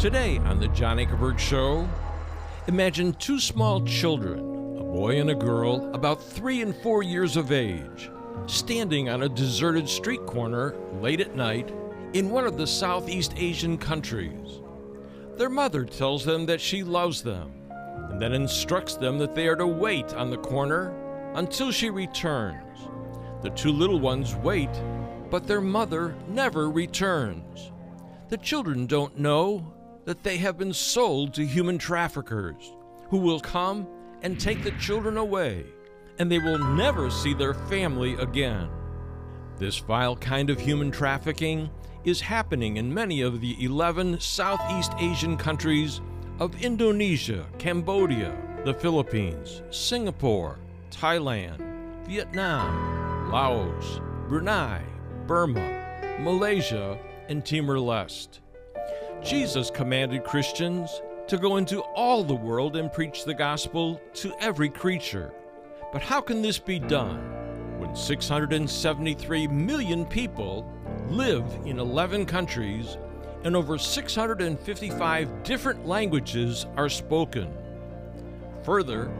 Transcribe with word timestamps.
Today 0.00 0.38
on 0.38 0.58
The 0.58 0.68
John 0.68 0.96
Ankerberg 0.96 1.38
Show, 1.38 1.86
imagine 2.68 3.12
two 3.12 3.38
small 3.38 3.84
children, 3.84 4.38
a 4.78 4.82
boy 4.82 5.20
and 5.20 5.28
a 5.28 5.34
girl, 5.34 5.94
about 5.94 6.24
three 6.24 6.62
and 6.62 6.74
four 6.74 7.02
years 7.02 7.36
of 7.36 7.52
age, 7.52 8.10
standing 8.46 9.10
on 9.10 9.24
a 9.24 9.28
deserted 9.28 9.86
street 9.86 10.24
corner 10.24 10.74
late 11.02 11.20
at 11.20 11.36
night 11.36 11.74
in 12.14 12.30
one 12.30 12.46
of 12.46 12.56
the 12.56 12.66
Southeast 12.66 13.34
Asian 13.36 13.76
countries. 13.76 14.62
Their 15.36 15.50
mother 15.50 15.84
tells 15.84 16.24
them 16.24 16.46
that 16.46 16.62
she 16.62 16.82
loves 16.82 17.22
them 17.22 17.52
and 18.08 18.18
then 18.18 18.32
instructs 18.32 18.96
them 18.96 19.18
that 19.18 19.34
they 19.34 19.48
are 19.48 19.56
to 19.56 19.66
wait 19.66 20.14
on 20.14 20.30
the 20.30 20.38
corner 20.38 20.94
until 21.34 21.70
she 21.70 21.90
returns. 21.90 22.88
The 23.42 23.50
two 23.50 23.70
little 23.70 24.00
ones 24.00 24.34
wait, 24.34 24.70
but 25.28 25.46
their 25.46 25.60
mother 25.60 26.14
never 26.26 26.70
returns. 26.70 27.70
The 28.30 28.38
children 28.38 28.86
don't 28.86 29.18
know 29.18 29.74
that 30.04 30.22
they 30.22 30.38
have 30.38 30.58
been 30.58 30.72
sold 30.72 31.34
to 31.34 31.46
human 31.46 31.78
traffickers 31.78 32.72
who 33.08 33.18
will 33.18 33.40
come 33.40 33.86
and 34.22 34.38
take 34.38 34.62
the 34.62 34.70
children 34.72 35.16
away, 35.16 35.64
and 36.18 36.30
they 36.30 36.38
will 36.38 36.58
never 36.58 37.10
see 37.10 37.34
their 37.34 37.54
family 37.54 38.14
again. 38.14 38.68
This 39.58 39.78
vile 39.78 40.16
kind 40.16 40.50
of 40.50 40.60
human 40.60 40.90
trafficking 40.90 41.70
is 42.04 42.20
happening 42.20 42.78
in 42.78 42.92
many 42.92 43.20
of 43.20 43.40
the 43.40 43.62
11 43.62 44.20
Southeast 44.20 44.92
Asian 44.98 45.36
countries 45.36 46.00
of 46.38 46.62
Indonesia, 46.62 47.46
Cambodia, 47.58 48.34
the 48.64 48.74
Philippines, 48.74 49.62
Singapore, 49.70 50.58
Thailand, 50.90 51.60
Vietnam, 52.06 53.30
Laos, 53.30 54.00
Brunei, 54.28 54.82
Burma, 55.26 56.18
Malaysia, 56.20 56.98
and 57.28 57.44
Timor 57.44 57.76
Leste. 57.76 58.39
Jesus 59.22 59.70
commanded 59.70 60.24
Christians 60.24 61.02
to 61.28 61.36
go 61.36 61.58
into 61.58 61.80
all 61.80 62.24
the 62.24 62.34
world 62.34 62.76
and 62.76 62.90
preach 62.90 63.24
the 63.24 63.34
gospel 63.34 64.00
to 64.14 64.32
every 64.40 64.70
creature. 64.70 65.32
But 65.92 66.00
how 66.00 66.20
can 66.22 66.40
this 66.40 66.58
be 66.58 66.78
done 66.78 67.78
when 67.78 67.94
673 67.94 69.46
million 69.48 70.06
people 70.06 70.66
live 71.08 71.44
in 71.66 71.78
11 71.78 72.24
countries 72.24 72.96
and 73.44 73.54
over 73.54 73.76
655 73.76 75.42
different 75.42 75.86
languages 75.86 76.66
are 76.76 76.88
spoken? 76.88 77.52
Further, 78.62 79.12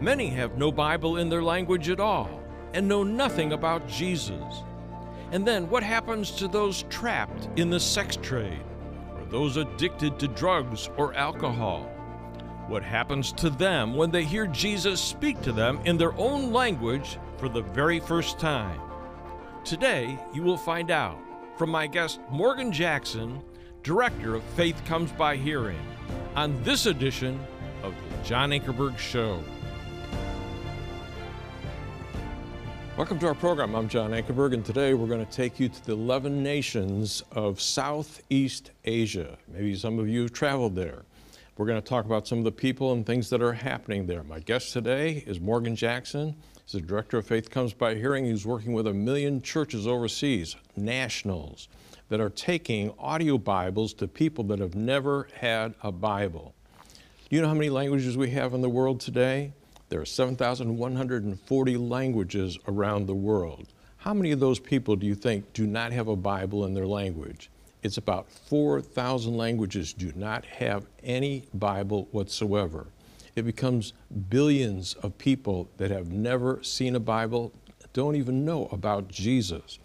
many 0.00 0.28
have 0.28 0.56
no 0.56 0.72
Bible 0.72 1.18
in 1.18 1.28
their 1.28 1.42
language 1.42 1.90
at 1.90 2.00
all 2.00 2.42
and 2.72 2.88
know 2.88 3.02
nothing 3.02 3.52
about 3.52 3.86
Jesus. 3.86 4.62
And 5.30 5.46
then 5.46 5.68
what 5.68 5.82
happens 5.82 6.30
to 6.32 6.48
those 6.48 6.84
trapped 6.84 7.48
in 7.56 7.68
the 7.68 7.80
sex 7.80 8.16
trade? 8.16 8.62
Those 9.32 9.56
addicted 9.56 10.18
to 10.18 10.28
drugs 10.28 10.90
or 10.96 11.14
alcohol? 11.14 11.90
What 12.68 12.84
happens 12.84 13.32
to 13.32 13.50
them 13.50 13.96
when 13.96 14.10
they 14.10 14.24
hear 14.24 14.46
Jesus 14.46 15.00
speak 15.00 15.40
to 15.42 15.52
them 15.52 15.80
in 15.84 15.96
their 15.96 16.12
own 16.18 16.52
language 16.52 17.18
for 17.38 17.48
the 17.48 17.62
very 17.62 17.98
first 17.98 18.38
time? 18.38 18.78
Today, 19.64 20.18
you 20.32 20.42
will 20.42 20.58
find 20.58 20.90
out 20.90 21.18
from 21.56 21.70
my 21.70 21.86
guest 21.86 22.20
Morgan 22.30 22.70
Jackson, 22.70 23.42
Director 23.82 24.34
of 24.34 24.44
Faith 24.54 24.80
Comes 24.84 25.10
by 25.12 25.36
Hearing, 25.36 25.80
on 26.36 26.62
this 26.62 26.86
edition 26.86 27.40
of 27.82 27.94
The 28.10 28.28
John 28.28 28.50
Ankerberg 28.50 28.98
Show. 28.98 29.42
Welcome 32.94 33.18
to 33.20 33.28
our 33.28 33.34
program. 33.34 33.74
I'm 33.74 33.88
John 33.88 34.10
Ankerberg, 34.10 34.52
and 34.52 34.62
today 34.62 34.92
we're 34.92 35.06
going 35.06 35.24
to 35.24 35.32
take 35.32 35.58
you 35.58 35.70
to 35.70 35.86
the 35.86 35.92
11 35.94 36.42
nations 36.42 37.22
of 37.32 37.58
Southeast 37.58 38.70
Asia. 38.84 39.38
Maybe 39.48 39.74
some 39.76 39.98
of 39.98 40.10
you 40.10 40.20
have 40.20 40.34
traveled 40.34 40.76
there. 40.76 41.04
We're 41.56 41.64
going 41.64 41.80
to 41.80 41.88
talk 41.88 42.04
about 42.04 42.28
some 42.28 42.36
of 42.36 42.44
the 42.44 42.52
people 42.52 42.92
and 42.92 43.06
things 43.06 43.30
that 43.30 43.40
are 43.40 43.54
happening 43.54 44.06
there. 44.06 44.22
My 44.22 44.40
guest 44.40 44.74
today 44.74 45.24
is 45.26 45.40
Morgan 45.40 45.74
Jackson. 45.74 46.36
He's 46.66 46.72
the 46.72 46.82
director 46.82 47.16
of 47.16 47.26
Faith 47.26 47.48
Comes 47.48 47.72
by 47.72 47.94
Hearing. 47.94 48.26
He's 48.26 48.44
working 48.44 48.74
with 48.74 48.86
a 48.86 48.92
million 48.92 49.40
churches 49.40 49.86
overseas, 49.86 50.54
nationals, 50.76 51.68
that 52.10 52.20
are 52.20 52.30
taking 52.30 52.92
audio 52.98 53.38
Bibles 53.38 53.94
to 53.94 54.06
people 54.06 54.44
that 54.44 54.58
have 54.58 54.74
never 54.74 55.28
had 55.38 55.74
a 55.82 55.90
Bible. 55.90 56.54
Do 57.30 57.36
you 57.36 57.40
know 57.40 57.48
how 57.48 57.54
many 57.54 57.70
languages 57.70 58.18
we 58.18 58.32
have 58.32 58.52
in 58.52 58.60
the 58.60 58.68
world 58.68 59.00
today? 59.00 59.54
There 59.92 60.00
are 60.00 60.06
7,140 60.06 61.76
languages 61.76 62.58
around 62.66 63.06
the 63.06 63.14
world. 63.14 63.66
How 63.98 64.14
many 64.14 64.32
of 64.32 64.40
those 64.40 64.58
people 64.58 64.96
do 64.96 65.06
you 65.06 65.14
think 65.14 65.52
do 65.52 65.66
not 65.66 65.92
have 65.92 66.08
a 66.08 66.16
Bible 66.16 66.64
in 66.64 66.72
their 66.72 66.86
language? 66.86 67.50
It's 67.82 67.98
about 67.98 68.32
4,000 68.32 69.36
languages 69.36 69.92
do 69.92 70.10
not 70.16 70.46
have 70.46 70.86
any 71.04 71.44
Bible 71.52 72.08
whatsoever. 72.10 72.86
It 73.36 73.42
becomes 73.42 73.92
billions 74.30 74.94
of 74.94 75.18
people 75.18 75.68
that 75.76 75.90
have 75.90 76.10
never 76.10 76.62
seen 76.62 76.96
a 76.96 77.00
Bible, 77.00 77.52
don't 77.92 78.16
even 78.16 78.46
know 78.46 78.70
about 78.72 79.08
Jesus. 79.08 79.78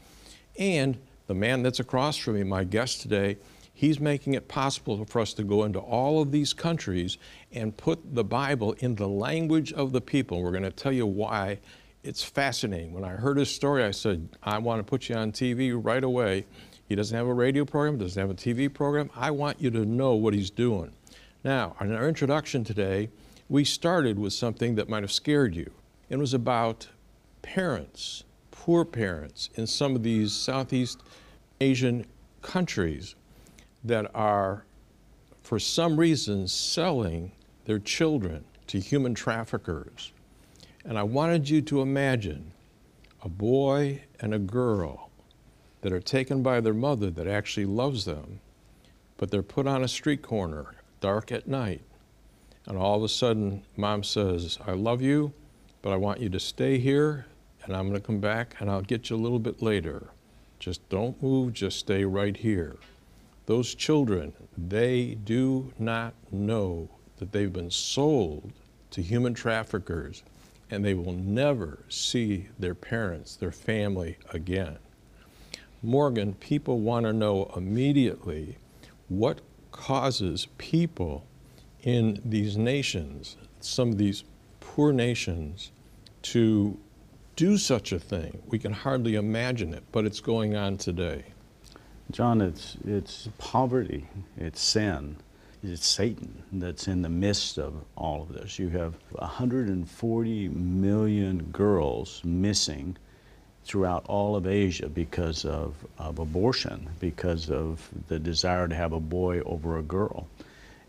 And 0.58 0.98
the 1.28 1.34
man 1.34 1.64
that's 1.64 1.82
across 1.82 2.16
from 2.16 2.36
me, 2.36 2.44
my 2.44 2.64
guest 2.64 3.02
today, 3.02 3.40
He's 3.78 4.00
making 4.00 4.34
it 4.34 4.48
possible 4.48 5.06
for 5.06 5.20
us 5.20 5.36
to 5.36 5.44
go 5.44 5.64
into 5.64 5.78
all 5.78 6.20
of 6.20 6.32
these 6.32 6.52
countries 6.52 7.20
and 7.52 7.78
put 7.78 8.16
the 8.16 8.24
Bible 8.24 8.74
in 8.80 8.96
the 8.96 9.08
language 9.08 9.72
of 9.72 9.92
the 9.92 10.02
people. 10.02 10.42
We're 10.42 10.50
going 10.50 10.64
to 10.64 10.72
tell 10.72 10.92
you 10.92 11.06
why 11.06 11.60
it's 12.02 12.24
fascinating. 12.24 12.92
When 12.92 13.04
I 13.04 13.10
heard 13.10 13.38
his 13.38 13.54
story, 13.54 13.84
I 13.84 13.92
said, 13.92 14.30
I 14.42 14.58
want 14.58 14.80
to 14.80 14.84
put 14.84 15.10
you 15.10 15.16
on 15.16 15.32
TV 15.32 15.80
right 15.80 16.04
away. 16.04 16.48
He 16.90 16.96
doesn't 16.96 17.16
have 17.16 17.28
a 17.28 17.34
radio 17.36 17.66
program, 17.66 18.00
doesn't 18.00 18.20
have 18.20 18.32
a 18.32 18.34
TV 18.34 18.74
program. 18.74 19.12
I 19.16 19.30
want 19.30 19.62
you 19.62 19.70
to 19.70 19.86
know 19.86 20.16
what 20.16 20.34
he's 20.34 20.50
doing. 20.50 20.92
Now, 21.44 21.76
in 21.80 21.94
our 21.94 22.08
introduction 22.08 22.64
today, 22.64 23.10
we 23.48 23.64
started 23.64 24.18
with 24.18 24.34
something 24.34 24.74
that 24.74 24.90
might 24.90 25.04
have 25.04 25.12
scared 25.12 25.56
you. 25.56 25.70
It 26.10 26.18
was 26.18 26.34
about 26.34 26.88
parents, 27.44 28.24
poor 28.50 28.86
parents 28.86 29.52
in 29.54 29.68
some 29.68 29.96
of 29.96 30.02
these 30.02 30.34
Southeast 30.34 31.04
Asian 31.62 32.08
countries 32.42 33.14
that 33.88 34.12
are, 34.14 34.66
for 35.42 35.60
some 35.60 35.98
reason, 35.98 36.48
selling 36.48 37.32
their 37.66 37.80
children 37.80 38.44
to 38.68 38.80
human 38.80 39.14
traffickers. 39.14 40.12
And 40.86 40.98
I 40.98 41.04
wanted 41.04 41.50
you 41.50 41.62
to 41.64 41.82
imagine 41.82 42.52
a 43.22 43.30
boy 43.30 44.04
and 44.20 44.34
a 44.34 44.40
girl 44.40 45.10
that 45.82 45.92
are 45.94 46.00
taken 46.00 46.44
by 46.44 46.62
their 46.62 46.74
mother 46.74 47.10
that 47.12 47.28
actually 47.28 47.66
loves 47.66 48.06
them, 48.06 48.40
but 49.18 49.32
they're 49.32 49.44
put 49.44 49.68
on 49.68 49.84
a 49.84 49.88
street 49.88 50.22
corner, 50.22 50.76
dark 51.02 51.32
at 51.32 51.48
night. 51.48 51.82
And 52.66 52.78
all 52.78 52.98
of 52.98 53.04
a 53.04 53.10
sudden, 53.10 53.64
mom 53.76 54.04
says, 54.04 54.60
I 54.66 54.72
love 54.72 55.02
you, 55.02 55.34
but 55.82 55.94
I 55.94 55.96
want 55.96 56.20
you 56.20 56.30
to 56.30 56.40
stay 56.40 56.80
here, 56.80 57.26
and 57.64 57.76
I'm 57.76 57.88
going 57.88 58.00
to 58.00 58.06
come 58.06 58.20
back 58.20 58.56
and 58.60 58.70
I'll 58.70 58.82
get 58.82 59.10
you 59.10 59.16
a 59.16 59.18
little 59.18 59.40
bit 59.40 59.62
later. 59.62 60.10
Just 60.60 60.88
don't 60.90 61.22
move, 61.22 61.54
just 61.54 61.80
stay 61.80 62.04
right 62.04 62.36
here 62.36 62.78
those 63.48 63.74
children, 63.74 64.34
they 64.58 65.16
do 65.24 65.74
not 65.80 66.14
know 66.32 66.90
that 67.18 67.32
they've 67.32 67.54
been 67.54 67.72
sold 67.72 68.52
to 68.92 69.02
human 69.02 69.34
traffickers 69.34 70.22
and 70.70 70.84
they 70.84 70.94
will 70.94 71.14
never 71.14 71.80
see 71.88 72.48
their 72.60 72.76
parents, 72.76 73.38
their 73.38 73.52
family 73.52 74.18
again. 74.34 74.78
Morgan, 75.82 76.34
people 76.34 76.82
want 76.82 77.06
to 77.06 77.14
know 77.14 77.50
immediately 77.56 78.58
what 79.08 79.40
causes 79.72 80.48
people 80.58 81.26
in 81.84 82.22
these 82.26 82.58
nations, 82.58 83.38
some 83.62 83.90
of 83.90 83.98
these 83.98 84.26
poor 84.60 84.92
nations, 84.92 85.72
to 86.22 86.78
do 87.38 87.58
such 87.58 87.94
a 87.94 88.00
thing. 88.00 88.42
We 88.48 88.60
can 88.60 88.74
hardly 88.74 89.16
imagine 89.16 89.74
it, 89.74 89.84
but 89.94 90.06
it's 90.06 90.20
going 90.20 90.58
on 90.58 90.78
today. 90.78 91.24
John, 92.10 92.42
it's, 92.42 92.78
it's 92.86 93.28
poverty, 93.38 94.08
it's 94.38 94.62
sin, 94.62 95.18
it's 95.62 95.86
Satan 95.86 96.44
that's 96.54 96.88
in 96.88 97.02
the 97.02 97.10
midst 97.10 97.58
of 97.58 97.74
all 97.98 98.22
of 98.22 98.34
this. 98.34 98.58
You 98.58 98.70
have 98.70 98.96
140 99.12 100.48
million 100.50 101.44
girls 101.52 102.22
missing 102.24 102.96
throughout 103.66 104.06
all 104.08 104.38
of 104.38 104.48
Asia 104.48 104.88
because 104.88 105.44
of, 105.44 105.76
of 105.98 106.20
abortion, 106.20 106.90
because 107.02 107.52
of 107.52 107.86
the 108.08 108.20
desire 108.20 108.70
to 108.70 108.76
have 108.76 108.94
a 108.94 109.00
boy 109.02 109.42
over 109.42 109.78
a 109.78 109.84
girl. 109.84 110.28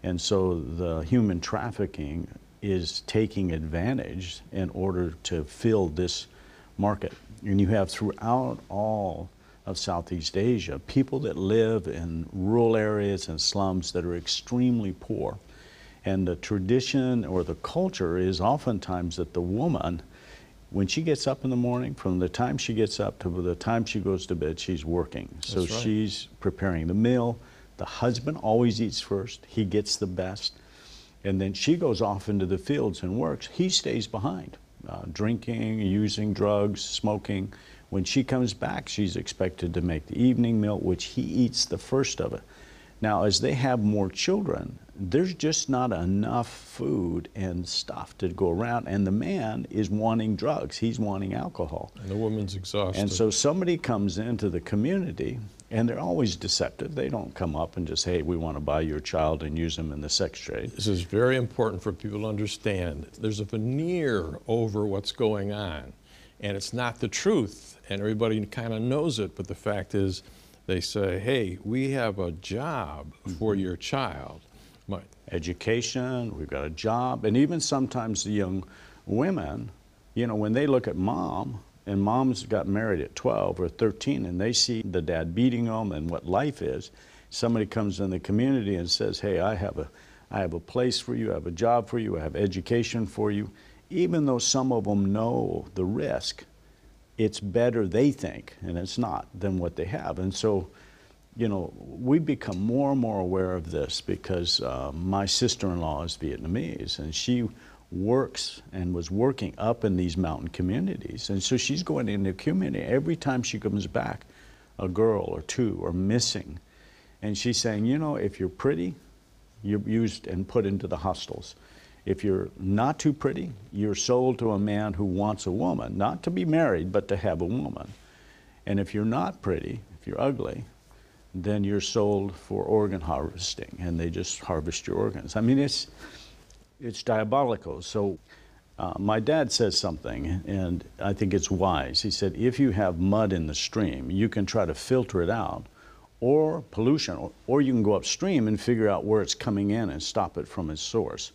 And 0.04 0.20
so 0.20 0.60
the 0.60 1.00
human 1.00 1.40
trafficking 1.40 2.28
is 2.62 3.00
taking 3.08 3.50
advantage 3.50 4.40
in 4.52 4.70
order 4.70 5.14
to 5.24 5.42
fill 5.42 5.88
this 5.88 6.28
market. 6.76 7.12
And 7.44 7.60
you 7.60 7.66
have 7.68 7.90
throughout 7.90 8.60
all 8.68 9.28
of 9.68 9.76
Southeast 9.76 10.36
Asia, 10.36 10.78
people 10.78 11.18
that 11.20 11.36
live 11.36 11.86
in 11.86 12.26
rural 12.32 12.74
areas 12.74 13.28
and 13.28 13.38
slums 13.38 13.92
that 13.92 14.04
are 14.04 14.16
extremely 14.16 14.94
poor. 14.98 15.38
And 16.06 16.26
the 16.26 16.36
tradition 16.36 17.26
or 17.26 17.44
the 17.44 17.54
culture 17.56 18.16
is 18.16 18.40
oftentimes 18.40 19.16
that 19.16 19.34
the 19.34 19.42
woman, 19.42 20.00
when 20.70 20.86
she 20.86 21.02
gets 21.02 21.26
up 21.26 21.44
in 21.44 21.50
the 21.50 21.56
morning, 21.56 21.94
from 21.94 22.18
the 22.18 22.30
time 22.30 22.56
she 22.56 22.72
gets 22.72 22.98
up 22.98 23.18
to 23.18 23.28
the 23.28 23.54
time 23.54 23.84
she 23.84 24.00
goes 24.00 24.24
to 24.26 24.34
bed, 24.34 24.58
she's 24.58 24.86
working. 24.86 25.28
So 25.40 25.60
right. 25.60 25.68
she's 25.68 26.28
preparing 26.40 26.86
the 26.86 26.94
meal, 26.94 27.38
The 27.76 27.84
husband 27.84 28.38
always 28.38 28.80
eats 28.82 29.00
first, 29.00 29.46
he 29.46 29.64
gets 29.64 29.96
the 29.96 30.06
best. 30.06 30.54
And 31.24 31.40
then 31.40 31.52
she 31.52 31.76
goes 31.76 32.00
off 32.00 32.28
into 32.28 32.46
the 32.46 32.58
fields 32.58 33.02
and 33.02 33.18
works. 33.18 33.48
He 33.48 33.68
stays 33.68 34.06
behind, 34.06 34.56
uh, 34.88 35.02
drinking, 35.12 35.80
using 35.80 36.32
drugs, 36.32 36.80
smoking. 36.80 37.52
When 37.90 38.04
she 38.04 38.22
comes 38.22 38.52
back, 38.54 38.88
she's 38.88 39.16
expected 39.16 39.74
to 39.74 39.80
make 39.80 40.06
the 40.06 40.22
evening 40.22 40.60
meal, 40.60 40.78
which 40.78 41.04
he 41.04 41.22
eats 41.22 41.64
the 41.64 41.78
first 41.78 42.20
of 42.20 42.32
it. 42.32 42.42
Now, 43.00 43.24
as 43.24 43.40
they 43.40 43.52
have 43.52 43.78
more 43.78 44.08
children, 44.10 44.78
there's 44.96 45.32
just 45.32 45.68
not 45.68 45.92
enough 45.92 46.48
food 46.48 47.28
and 47.36 47.66
stuff 47.66 48.18
to 48.18 48.28
go 48.28 48.50
around, 48.50 48.88
and 48.88 49.06
the 49.06 49.12
man 49.12 49.66
is 49.70 49.88
wanting 49.88 50.34
drugs. 50.34 50.76
He's 50.76 50.98
wanting 50.98 51.34
alcohol. 51.34 51.92
And 52.00 52.08
the 52.08 52.16
woman's 52.16 52.56
exhausted. 52.56 53.00
And 53.00 53.12
so 53.12 53.30
somebody 53.30 53.78
comes 53.78 54.18
into 54.18 54.50
the 54.50 54.60
community, 54.60 55.38
and 55.70 55.88
they're 55.88 56.00
always 56.00 56.34
deceptive. 56.34 56.96
They 56.96 57.08
don't 57.08 57.32
come 57.34 57.54
up 57.54 57.76
and 57.76 57.86
just, 57.86 58.04
hey, 58.04 58.22
we 58.22 58.36
want 58.36 58.56
to 58.56 58.60
buy 58.60 58.80
your 58.80 59.00
child 59.00 59.44
and 59.44 59.56
use 59.56 59.76
them 59.76 59.92
in 59.92 60.00
the 60.00 60.08
sex 60.08 60.40
trade. 60.40 60.72
This 60.72 60.88
is 60.88 61.02
very 61.02 61.36
important 61.36 61.80
for 61.80 61.92
people 61.92 62.22
to 62.22 62.26
understand. 62.26 63.06
There's 63.18 63.38
a 63.38 63.44
veneer 63.44 64.40
over 64.48 64.84
what's 64.84 65.12
going 65.12 65.52
on, 65.52 65.92
and 66.40 66.56
it's 66.56 66.72
not 66.72 67.00
the 67.00 67.08
truth, 67.08 67.78
and 67.88 68.00
everybody 68.00 68.44
kind 68.46 68.72
of 68.72 68.80
knows 68.82 69.18
it, 69.18 69.34
but 69.36 69.46
the 69.48 69.54
fact 69.54 69.94
is, 69.94 70.22
they 70.66 70.80
say, 70.80 71.18
hey, 71.18 71.58
we 71.64 71.90
have 71.92 72.18
a 72.18 72.30
job 72.32 73.12
for 73.38 73.54
Mm-hmm. 73.54 73.60
your 73.60 73.76
child. 73.76 74.40
My, 74.86 75.00
education, 75.32 76.36
we've 76.36 76.48
got 76.48 76.64
a 76.64 76.70
job, 76.70 77.24
and 77.24 77.36
even 77.36 77.60
sometimes 77.60 78.24
the 78.24 78.30
young 78.32 78.64
women, 79.06 79.70
you 80.14 80.26
know, 80.26 80.34
when 80.34 80.52
they 80.52 80.66
look 80.66 80.86
at 80.88 80.96
mom, 80.96 81.60
and 81.86 82.02
mom's 82.02 82.44
got 82.44 82.66
married 82.68 83.00
at 83.00 83.14
12 83.16 83.58
or 83.60 83.68
13, 83.68 84.26
and 84.26 84.38
they 84.40 84.52
see 84.52 84.82
the 84.82 85.00
dad 85.00 85.34
beating 85.34 85.64
them 85.64 85.92
and 85.92 86.10
what 86.10 86.26
life 86.26 86.60
is, 86.60 86.90
somebody 87.30 87.64
comes 87.66 88.00
in 88.00 88.10
the 88.10 88.20
community 88.20 88.76
and 88.76 88.90
says, 88.90 89.20
hey, 89.20 89.40
I 89.40 89.54
have 89.54 89.78
a, 89.78 89.88
I 90.30 90.40
have 90.40 90.52
a 90.52 90.60
place 90.60 91.00
for 91.00 91.14
you, 91.14 91.30
I 91.30 91.34
have 91.34 91.46
a 91.46 91.50
job 91.50 91.88
for 91.88 91.98
you, 91.98 92.18
I 92.18 92.22
have 92.22 92.36
education 92.36 93.06
for 93.06 93.30
you, 93.30 93.50
even 93.90 94.26
though 94.26 94.38
some 94.38 94.72
of 94.72 94.84
them 94.84 95.12
know 95.12 95.66
the 95.74 95.84
risk, 95.84 96.44
it's 97.16 97.40
better 97.40 97.86
they 97.86 98.12
think, 98.12 98.56
and 98.62 98.78
it's 98.78 98.98
not, 98.98 99.26
than 99.34 99.58
what 99.58 99.76
they 99.76 99.86
have. 99.86 100.18
And 100.18 100.34
so, 100.34 100.68
you 101.36 101.48
know, 101.48 101.72
we 101.76 102.18
become 102.18 102.60
more 102.60 102.92
and 102.92 103.00
more 103.00 103.20
aware 103.20 103.54
of 103.54 103.70
this 103.70 104.00
because 104.00 104.60
uh, 104.60 104.92
my 104.92 105.26
sister-in-law 105.26 106.04
is 106.04 106.16
Vietnamese, 106.16 106.98
and 106.98 107.14
she 107.14 107.48
works 107.90 108.60
and 108.72 108.94
was 108.94 109.10
working 109.10 109.54
up 109.56 109.84
in 109.84 109.96
these 109.96 110.16
mountain 110.16 110.48
communities. 110.48 111.30
And 111.30 111.42
so 111.42 111.56
she's 111.56 111.82
going 111.82 112.08
into 112.08 112.32
the 112.32 112.36
community. 112.36 112.84
Every 112.84 113.16
time 113.16 113.42
she 113.42 113.58
comes 113.58 113.86
back, 113.86 114.26
a 114.78 114.88
girl 114.88 115.22
or 115.22 115.42
two 115.42 115.80
are 115.84 115.92
missing. 115.92 116.60
And 117.22 117.36
she's 117.36 117.58
saying, 117.58 117.86
you 117.86 117.98
know, 117.98 118.16
if 118.16 118.38
you're 118.38 118.48
pretty, 118.48 118.94
you're 119.62 119.80
used 119.80 120.26
and 120.26 120.46
put 120.46 120.66
into 120.66 120.86
the 120.86 120.98
hostels. 120.98 121.56
If 122.08 122.24
you're 122.24 122.48
not 122.58 122.98
too 122.98 123.12
pretty, 123.12 123.52
you're 123.70 123.94
sold 123.94 124.38
to 124.38 124.52
a 124.52 124.58
man 124.58 124.94
who 124.94 125.04
wants 125.04 125.46
a 125.46 125.50
woman, 125.50 125.98
not 125.98 126.22
to 126.22 126.30
be 126.30 126.46
married, 126.46 126.90
but 126.90 127.06
to 127.08 127.18
have 127.18 127.42
a 127.42 127.44
woman. 127.44 127.92
And 128.64 128.80
if 128.80 128.94
you're 128.94 129.04
not 129.04 129.42
pretty, 129.42 129.82
if 130.00 130.06
you're 130.06 130.18
ugly, 130.18 130.64
then 131.34 131.64
you're 131.64 131.82
sold 131.82 132.34
for 132.34 132.62
organ 132.62 133.02
harvesting, 133.02 133.76
and 133.78 134.00
they 134.00 134.08
just 134.08 134.40
harvest 134.40 134.86
your 134.86 134.96
organs. 134.96 135.36
I 135.36 135.42
mean, 135.42 135.58
it's 135.58 135.88
it's 136.80 137.02
diabolical. 137.02 137.82
So, 137.82 138.18
uh, 138.78 138.94
my 138.98 139.20
dad 139.20 139.52
says 139.52 139.78
something, 139.78 140.42
and 140.46 140.84
I 140.98 141.12
think 141.12 141.34
it's 141.34 141.50
wise. 141.50 142.00
He 142.00 142.10
said, 142.10 142.34
if 142.36 142.58
you 142.58 142.70
have 142.70 142.98
mud 142.98 143.34
in 143.34 143.46
the 143.46 143.54
stream, 143.54 144.10
you 144.10 144.30
can 144.30 144.46
try 144.46 144.64
to 144.64 144.74
filter 144.74 145.20
it 145.20 145.28
out, 145.28 145.66
or 146.20 146.62
pollution, 146.70 147.18
or, 147.18 147.32
or 147.46 147.60
you 147.60 147.74
can 147.74 147.82
go 147.82 147.92
upstream 147.92 148.48
and 148.48 148.58
figure 148.58 148.88
out 148.88 149.04
where 149.04 149.20
it's 149.20 149.34
coming 149.34 149.72
in 149.72 149.90
and 149.90 150.02
stop 150.02 150.38
it 150.38 150.48
from 150.48 150.70
its 150.70 150.80
source. 150.80 151.32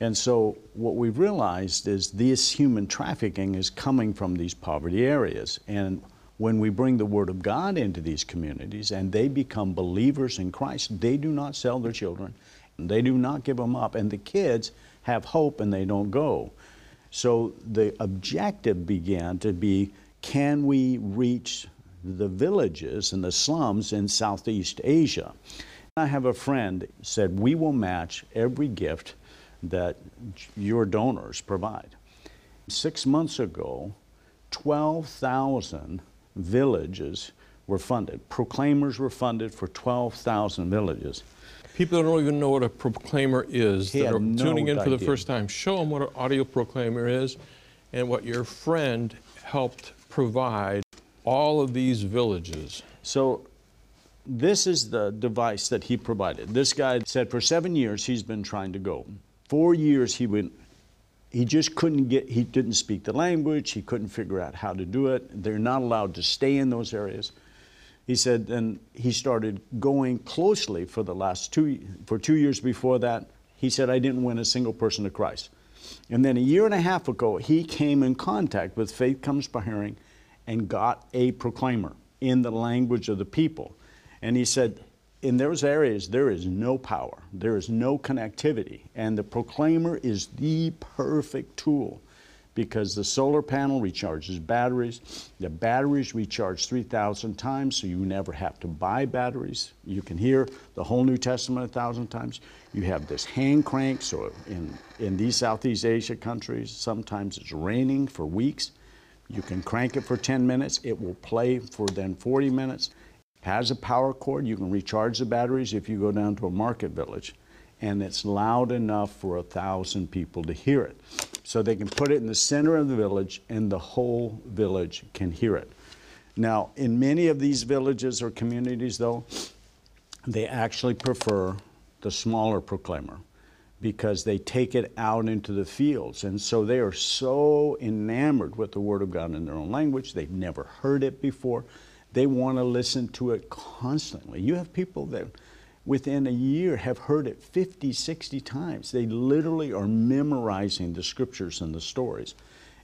And 0.00 0.16
so, 0.16 0.58
what 0.74 0.96
we've 0.96 1.18
realized 1.18 1.86
is 1.86 2.10
this 2.10 2.50
human 2.50 2.86
trafficking 2.86 3.54
is 3.54 3.70
coming 3.70 4.12
from 4.12 4.34
these 4.34 4.52
poverty 4.52 5.06
areas. 5.06 5.60
And 5.68 6.02
when 6.38 6.58
we 6.58 6.68
bring 6.68 6.96
the 6.96 7.06
Word 7.06 7.28
of 7.28 7.42
God 7.42 7.78
into 7.78 8.00
these 8.00 8.24
communities 8.24 8.90
and 8.90 9.12
they 9.12 9.28
become 9.28 9.72
believers 9.72 10.40
in 10.40 10.50
Christ, 10.50 11.00
they 11.00 11.16
do 11.16 11.30
not 11.30 11.54
sell 11.54 11.78
their 11.78 11.92
children, 11.92 12.34
they 12.76 13.02
do 13.02 13.16
not 13.16 13.44
give 13.44 13.56
them 13.56 13.76
up, 13.76 13.94
and 13.94 14.10
the 14.10 14.18
kids 14.18 14.72
have 15.02 15.24
hope 15.24 15.60
and 15.60 15.72
they 15.72 15.84
don't 15.84 16.10
go. 16.10 16.52
So, 17.10 17.52
the 17.64 17.94
objective 18.00 18.86
began 18.86 19.38
to 19.38 19.52
be 19.52 19.92
can 20.22 20.66
we 20.66 20.98
reach 20.98 21.68
the 22.02 22.28
villages 22.28 23.12
and 23.12 23.22
the 23.22 23.30
slums 23.30 23.92
in 23.92 24.08
Southeast 24.08 24.80
Asia? 24.82 25.32
I 25.96 26.06
have 26.06 26.24
a 26.24 26.34
friend 26.34 26.88
said, 27.02 27.38
We 27.38 27.54
will 27.54 27.72
match 27.72 28.24
every 28.34 28.66
gift 28.66 29.14
that 29.70 29.96
your 30.56 30.84
donors 30.84 31.40
provide. 31.40 31.96
Six 32.68 33.04
months 33.04 33.38
ago, 33.38 33.94
12,000 34.50 36.00
villages 36.36 37.32
were 37.66 37.78
funded. 37.78 38.28
Proclaimers 38.28 38.98
were 38.98 39.10
funded 39.10 39.54
for 39.54 39.68
12,000 39.68 40.70
villages. 40.70 41.22
people 41.74 42.02
don't 42.02 42.20
even 42.20 42.38
know 42.38 42.50
what 42.50 42.62
a 42.62 42.68
proclaimer 42.68 43.46
is 43.48 43.92
He 43.92 44.02
that 44.02 44.14
are 44.14 44.20
no 44.20 44.42
tuning 44.42 44.68
in 44.68 44.78
for 44.78 44.90
the 44.90 44.96
idea. 44.96 45.06
first 45.06 45.26
time. 45.26 45.48
Show 45.48 45.78
them 45.78 45.90
what 45.90 46.02
an 46.02 46.08
audio 46.14 46.44
proclaimer 46.44 47.08
is 47.08 47.36
and 47.92 48.08
what 48.08 48.24
your 48.24 48.44
friend 48.44 49.14
helped 49.42 49.92
provide 50.08 50.82
all 51.24 51.60
of 51.60 51.74
these 51.74 52.02
villages. 52.02 52.82
So, 53.02 53.46
this 54.26 54.66
is 54.66 54.88
the 54.88 55.10
device 55.10 55.68
that 55.68 55.84
he 55.84 55.96
provided. 55.96 56.48
This 56.54 56.72
guy 56.72 57.00
said 57.04 57.30
for 57.30 57.40
seven 57.40 57.76
years 57.76 58.06
he's 58.06 58.22
been 58.22 58.42
trying 58.42 58.72
to 58.72 58.78
go. 58.78 59.04
Four 59.48 59.74
years 59.74 60.14
he 60.14 60.26
went, 60.26 60.52
he 61.30 61.44
just 61.44 61.74
couldn't 61.74 62.08
get, 62.08 62.28
he 62.28 62.44
didn't 62.44 62.74
speak 62.74 63.04
the 63.04 63.12
language, 63.12 63.72
he 63.72 63.82
couldn't 63.82 64.08
figure 64.08 64.40
out 64.40 64.54
how 64.54 64.72
to 64.72 64.84
do 64.84 65.08
it. 65.08 65.42
They're 65.42 65.58
not 65.58 65.82
allowed 65.82 66.14
to 66.14 66.22
stay 66.22 66.56
in 66.56 66.70
those 66.70 66.94
areas. 66.94 67.32
He 68.06 68.16
said, 68.16 68.48
and 68.50 68.78
he 68.92 69.12
started 69.12 69.60
going 69.80 70.18
closely 70.20 70.84
for 70.84 71.02
the 71.02 71.14
last 71.14 71.52
two, 71.52 71.80
for 72.06 72.18
two 72.18 72.36
years 72.36 72.60
before 72.60 72.98
that. 73.00 73.30
He 73.56 73.70
said, 73.70 73.88
I 73.88 73.98
didn't 73.98 74.22
win 74.22 74.38
a 74.38 74.44
single 74.44 74.74
person 74.74 75.04
to 75.04 75.10
Christ. 75.10 75.50
And 76.10 76.24
then 76.24 76.36
a 76.36 76.40
year 76.40 76.66
and 76.66 76.74
a 76.74 76.80
half 76.80 77.08
ago, 77.08 77.38
he 77.38 77.64
came 77.64 78.02
in 78.02 78.14
contact 78.14 78.76
with 78.76 78.92
Faith 78.92 79.22
Comes 79.22 79.48
by 79.48 79.62
Hearing 79.62 79.96
and 80.46 80.68
got 80.68 81.08
a 81.14 81.32
proclaimer 81.32 81.94
in 82.20 82.42
the 82.42 82.52
language 82.52 83.08
of 83.08 83.18
the 83.18 83.24
people. 83.24 83.74
And 84.20 84.36
he 84.36 84.44
said, 84.44 84.84
in 85.24 85.38
those 85.38 85.64
areas, 85.64 86.06
there 86.06 86.28
is 86.28 86.44
no 86.46 86.76
power, 86.76 87.16
there 87.32 87.56
is 87.56 87.70
no 87.70 87.98
connectivity, 87.98 88.82
and 88.94 89.16
the 89.16 89.22
proclaimer 89.22 89.96
is 90.02 90.26
the 90.36 90.70
perfect 90.80 91.56
tool 91.56 92.02
because 92.54 92.94
the 92.94 93.02
solar 93.02 93.40
panel 93.40 93.80
recharges 93.80 94.46
batteries. 94.46 95.30
The 95.40 95.48
batteries 95.48 96.14
recharge 96.14 96.66
3,000 96.66 97.36
times, 97.36 97.76
so 97.76 97.86
you 97.86 97.96
never 97.96 98.32
have 98.32 98.60
to 98.60 98.68
buy 98.68 99.06
batteries. 99.06 99.72
You 99.84 100.02
can 100.02 100.18
hear 100.18 100.46
the 100.74 100.84
whole 100.84 101.04
New 101.04 101.16
Testament 101.16 101.64
a 101.64 101.72
thousand 101.72 102.08
times. 102.08 102.42
You 102.74 102.82
have 102.82 103.06
this 103.06 103.24
hand 103.24 103.64
crank, 103.64 104.02
so 104.02 104.30
in, 104.46 104.76
in 104.98 105.16
these 105.16 105.36
Southeast 105.36 105.86
Asia 105.86 106.16
countries, 106.16 106.70
sometimes 106.70 107.38
it's 107.38 107.50
raining 107.50 108.08
for 108.08 108.26
weeks. 108.26 108.72
You 109.28 109.40
can 109.40 109.62
crank 109.62 109.96
it 109.96 110.02
for 110.02 110.18
10 110.18 110.46
minutes, 110.46 110.80
it 110.84 111.00
will 111.00 111.14
play 111.14 111.60
for 111.60 111.86
then 111.88 112.14
40 112.14 112.50
minutes. 112.50 112.90
Has 113.44 113.70
a 113.70 113.76
power 113.76 114.14
cord, 114.14 114.46
you 114.46 114.56
can 114.56 114.70
recharge 114.70 115.18
the 115.18 115.26
batteries 115.26 115.74
if 115.74 115.86
you 115.86 116.00
go 116.00 116.10
down 116.10 116.34
to 116.36 116.46
a 116.46 116.50
market 116.50 116.92
village. 116.92 117.34
And 117.82 118.02
it's 118.02 118.24
loud 118.24 118.72
enough 118.72 119.14
for 119.16 119.36
a 119.36 119.42
thousand 119.42 120.10
people 120.10 120.42
to 120.44 120.54
hear 120.54 120.82
it. 120.82 120.98
So 121.42 121.60
they 121.60 121.76
can 121.76 121.90
put 121.90 122.10
it 122.10 122.16
in 122.16 122.26
the 122.26 122.34
center 122.34 122.74
of 122.76 122.88
the 122.88 122.96
village 122.96 123.42
and 123.50 123.70
the 123.70 123.78
whole 123.78 124.40
village 124.46 125.04
can 125.12 125.30
hear 125.30 125.56
it. 125.56 125.70
Now, 126.38 126.70
in 126.76 126.98
many 126.98 127.26
of 127.26 127.38
these 127.38 127.64
villages 127.64 128.22
or 128.22 128.30
communities, 128.30 128.96
though, 128.96 129.24
they 130.26 130.46
actually 130.46 130.94
prefer 130.94 131.54
the 132.00 132.10
smaller 132.10 132.62
proclaimer 132.62 133.18
because 133.82 134.24
they 134.24 134.38
take 134.38 134.74
it 134.74 134.90
out 134.96 135.28
into 135.28 135.52
the 135.52 135.66
fields. 135.66 136.24
And 136.24 136.40
so 136.40 136.64
they 136.64 136.78
are 136.78 136.92
so 136.92 137.76
enamored 137.78 138.56
with 138.56 138.72
the 138.72 138.80
Word 138.80 139.02
of 139.02 139.10
God 139.10 139.34
in 139.34 139.44
their 139.44 139.56
own 139.56 139.70
language, 139.70 140.14
they've 140.14 140.30
never 140.30 140.64
heard 140.80 141.04
it 141.04 141.20
before. 141.20 141.66
They 142.14 142.26
want 142.26 142.58
to 142.58 142.64
listen 142.64 143.08
to 143.08 143.32
it 143.32 143.50
constantly. 143.50 144.40
You 144.40 144.54
have 144.54 144.72
people 144.72 145.06
that 145.06 145.26
within 145.84 146.26
a 146.26 146.30
year 146.30 146.76
have 146.76 146.96
heard 146.96 147.26
it 147.26 147.42
50, 147.42 147.92
60 147.92 148.40
times. 148.40 148.92
They 148.92 149.04
literally 149.04 149.72
are 149.72 149.88
memorizing 149.88 150.92
the 150.92 151.02
scriptures 151.02 151.60
and 151.60 151.74
the 151.74 151.80
stories. 151.80 152.34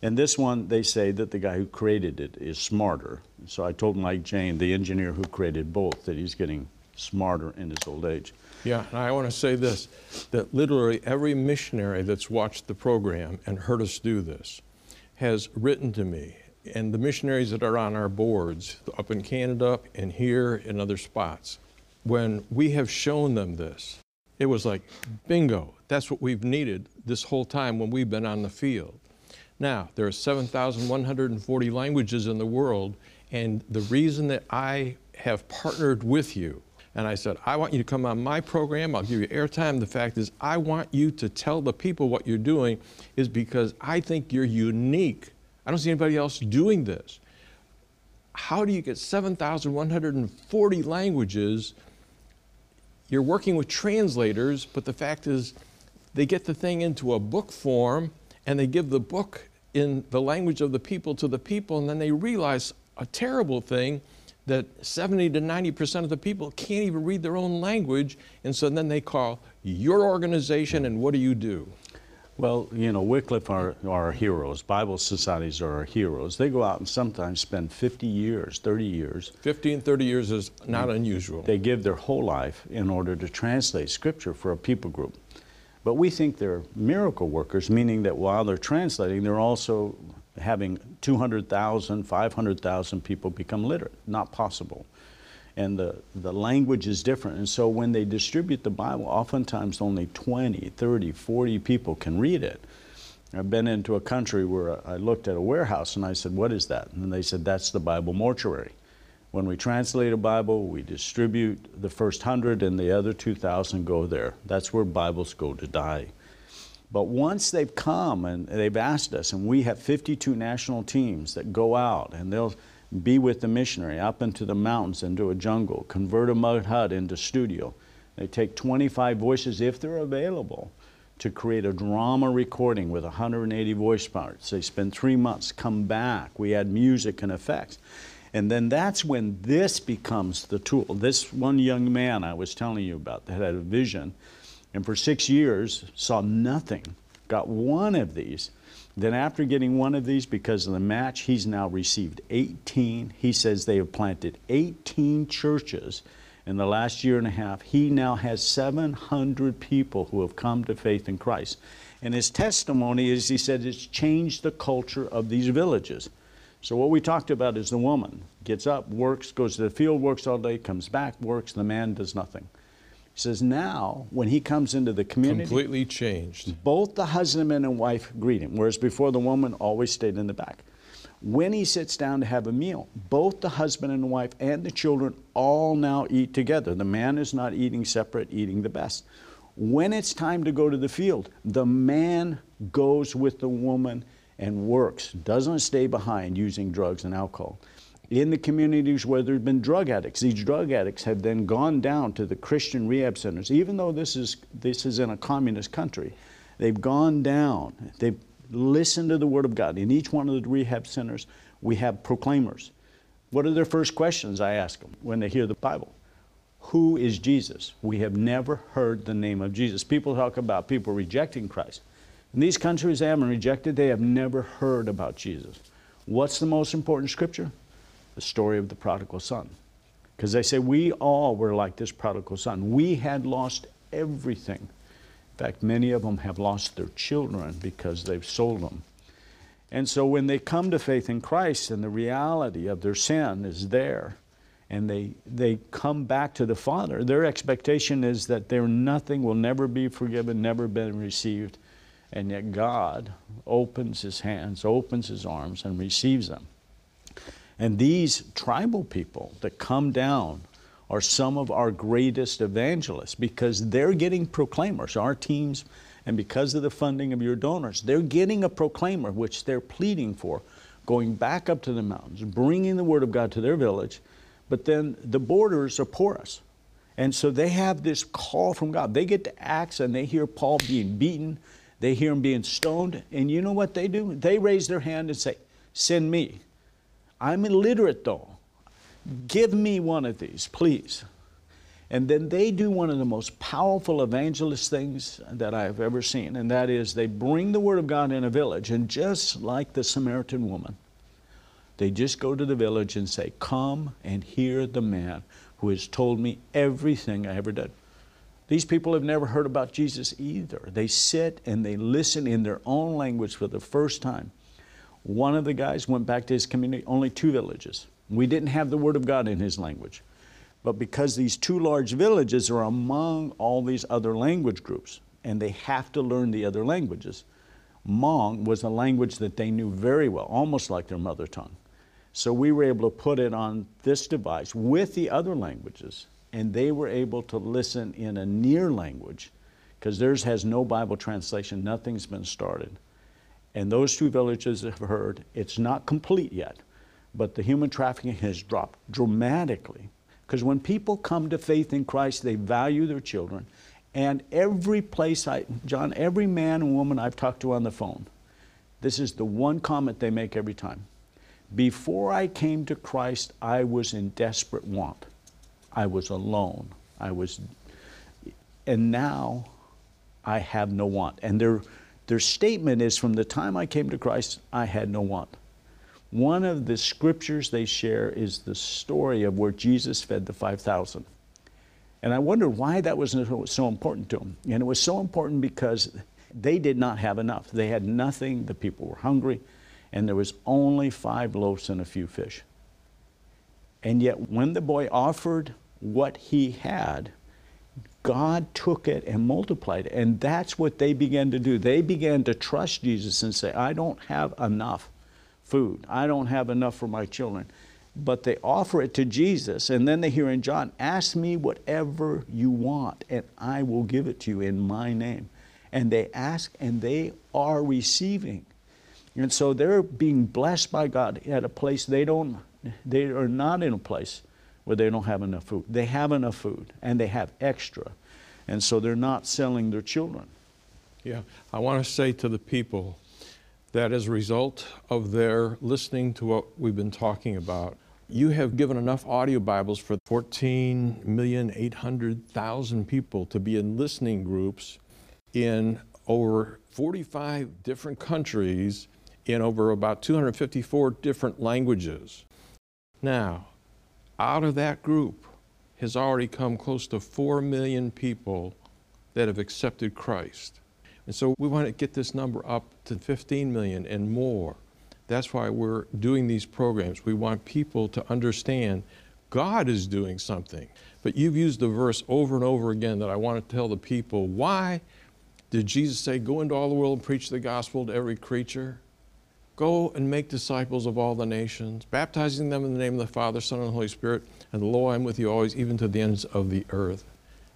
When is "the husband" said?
176.94-177.52, 183.42-183.92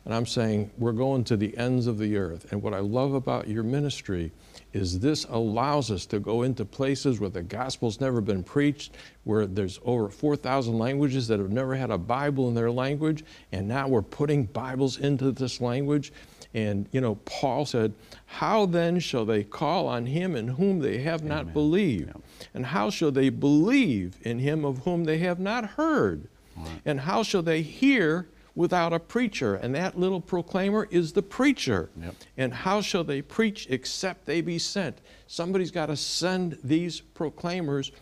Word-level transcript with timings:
And 0.05 0.13
I'm 0.13 0.27
saying 0.27 0.71
we're 0.77 0.93
going 0.93 1.25
to 1.25 1.37
the 1.39 1.57
ends 1.57 1.87
of 1.87 1.97
the 1.97 2.19
earth. 2.19 2.53
And 2.53 2.63
what 2.63 2.75
I 2.75 2.81
love 2.81 3.15
about 3.15 3.49
your 3.49 3.63
ministry 3.63 4.33
is 4.75 4.99
this 4.99 5.25
allows 5.31 5.91
us 5.91 6.05
to 6.05 6.19
go 6.21 6.43
into 6.43 6.67
places 6.67 7.21
where 7.21 7.31
the 7.31 7.43
gospel's 7.43 8.03
never 8.03 8.21
been 8.21 8.43
preached, 8.43 8.93
where 9.23 9.47
there's 9.47 9.81
over 9.83 10.11
4,000 10.11 10.79
languages 10.79 11.27
that 11.29 11.39
have 11.39 11.53
never 11.53 11.75
had 11.75 11.91
a 11.91 11.97
Bible 11.97 12.49
in 12.49 12.55
their 12.55 12.71
language, 12.71 13.25
and 13.51 13.67
now 13.67 13.89
we're 13.89 14.03
putting 14.03 14.45
Bibles 14.45 14.99
into 14.99 15.33
this 15.33 15.59
language. 15.59 16.13
And, 16.55 16.89
you 16.93 17.01
know, 17.01 17.17
Paul 17.25 17.67
said, 17.67 17.93
How 18.27 18.67
then 18.67 19.01
shall 19.01 19.25
they 19.25 19.43
call 19.45 19.89
on 19.89 20.07
him 20.07 20.37
in 20.37 20.49
whom 20.49 20.79
they 20.79 20.99
have 20.99 21.21
Amen. 21.21 21.37
not 21.37 21.53
believed? 21.53 22.09
Yeah. 22.09 22.47
And 22.55 22.67
how 22.67 22.91
shall 22.91 23.11
they 23.11 23.29
believe 23.29 24.17
in 24.23 24.39
him 24.39 24.65
of 24.65 24.79
whom 24.79 25.05
they 25.05 25.19
have 25.19 25.41
not 25.41 25.71
heard? 25.71 26.29
Right. 26.57 26.81
And 26.85 27.01
how 27.01 27.25
shall 27.25 27.43
they 27.43 27.63
hear 27.63 28.29
without 28.55 28.93
a 28.93 29.01
preacher. 29.01 29.57
And 29.57 29.75
that 29.75 29.99
little 29.99 30.21
proclaimer 30.21 30.87
is 30.91 31.13
the 31.13 31.23
preacher. 31.23 31.91
Yep. 32.01 32.15
And 32.37 32.55
how 32.55 32.81
shall 32.81 33.05
they 33.05 33.23
preach 33.23 33.67
except 33.71 34.27
they 34.27 34.41
be 34.41 34.59
sent? 34.59 34.99
Somebody's 35.27 35.71
got 35.71 35.87
to 35.87 35.97
send 35.97 36.59
these 36.63 37.01
proclaimers 37.01 37.93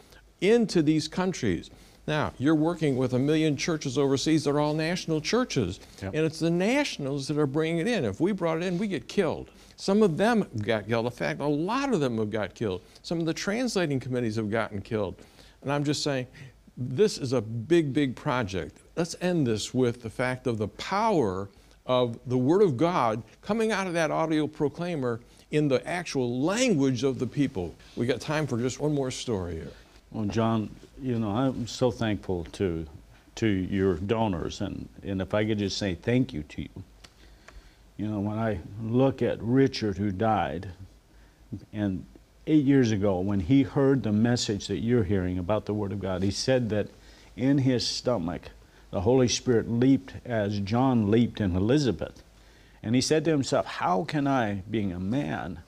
into 0.40 0.82
these 0.82 1.08
countries. 1.08 1.70
Now, 2.06 2.32
you're 2.38 2.56
working 2.56 2.96
with 2.96 3.14
a 3.14 3.18
million 3.18 3.56
churches 3.56 3.96
overseas. 3.96 4.44
They're 4.44 4.58
all 4.58 4.74
national 4.74 5.20
churches. 5.20 5.78
Yep. 6.02 6.14
And 6.14 6.26
it's 6.26 6.40
the 6.40 6.50
nationals 6.50 7.28
that 7.28 7.38
are 7.38 7.46
bringing 7.46 7.78
it 7.78 7.86
in. 7.86 8.04
If 8.04 8.20
we 8.20 8.32
brought 8.32 8.56
it 8.56 8.64
in, 8.64 8.76
we 8.76 8.88
get 8.88 9.06
killed. 9.06 9.50
Some 9.76 10.02
of 10.02 10.16
them 10.16 10.48
got 10.62 10.88
killed. 10.88 11.06
In 11.06 11.12
fact, 11.12 11.40
a 11.40 11.46
lot 11.46 11.92
of 11.94 12.00
them 12.00 12.18
have 12.18 12.30
got 12.30 12.54
killed. 12.54 12.82
Some 13.02 13.20
of 13.20 13.26
the 13.26 13.34
translating 13.34 14.00
committees 14.00 14.36
have 14.36 14.50
gotten 14.50 14.80
killed. 14.80 15.16
And 15.62 15.72
I'm 15.72 15.84
just 15.84 16.02
saying, 16.02 16.26
this 16.76 17.18
is 17.18 17.32
a 17.32 17.40
big, 17.40 17.92
big 17.92 18.16
project. 18.16 18.78
Let's 18.96 19.14
end 19.20 19.46
this 19.46 19.72
with 19.72 20.02
the 20.02 20.10
fact 20.10 20.46
of 20.46 20.58
the 20.58 20.68
power 20.68 21.48
of 21.86 22.18
the 22.26 22.38
Word 22.38 22.62
of 22.62 22.76
God 22.76 23.22
coming 23.42 23.70
out 23.72 23.86
of 23.86 23.92
that 23.92 24.10
audio 24.10 24.46
proclaimer 24.46 25.20
in 25.50 25.68
the 25.68 25.86
actual 25.86 26.40
language 26.40 27.04
of 27.04 27.18
the 27.18 27.26
people. 27.26 27.74
We 27.96 28.06
got 28.06 28.20
time 28.20 28.46
for 28.46 28.58
just 28.58 28.80
one 28.80 28.94
more 28.94 29.10
story 29.10 29.54
here. 29.54 29.72
Well, 30.10 30.24
John, 30.26 30.70
you 31.02 31.18
know, 31.18 31.30
I'm 31.30 31.66
so 31.66 31.90
thankful 31.90 32.44
to 32.52 32.86
to 33.34 33.46
your 33.46 33.94
donors, 33.94 34.60
and, 34.60 34.88
and 35.02 35.22
if 35.22 35.32
I 35.32 35.46
could 35.46 35.58
just 35.58 35.78
say 35.78 35.94
thank 35.94 36.34
you 36.34 36.42
to 36.42 36.62
you. 36.62 36.68
You 37.96 38.06
know, 38.06 38.20
when 38.20 38.38
I 38.38 38.60
look 38.82 39.22
at 39.22 39.42
Richard 39.42 39.96
who 39.96 40.12
died, 40.12 40.68
and 41.72 42.04
eight 42.46 42.64
years 42.64 42.90
ago 42.90 43.20
when 43.20 43.40
he 43.40 43.62
heard 43.62 44.02
the 44.02 44.12
message 44.12 44.66
that 44.66 44.78
you're 44.78 45.04
hearing 45.04 45.38
about 45.38 45.66
the 45.66 45.74
Word 45.74 45.92
of 45.92 46.00
God. 46.00 46.22
He 46.22 46.30
said 46.30 46.70
that 46.70 46.88
in 47.36 47.58
his 47.58 47.86
stomach, 47.86 48.50
the 48.90 49.02
Holy 49.02 49.28
Spirit 49.28 49.70
leaped 49.70 50.14
as 50.24 50.58
John 50.60 51.10
leaped 51.10 51.40
in 51.40 51.56
Elizabeth. 51.56 52.22
And 52.82 52.94
he 52.94 53.00
said 53.00 53.24
to 53.24 53.30
himself, 53.30 53.64
How 53.64 54.04
can 54.04 54.26
I, 54.26 54.62
being 54.70 54.92
a 54.92 54.98
man, 54.98 55.60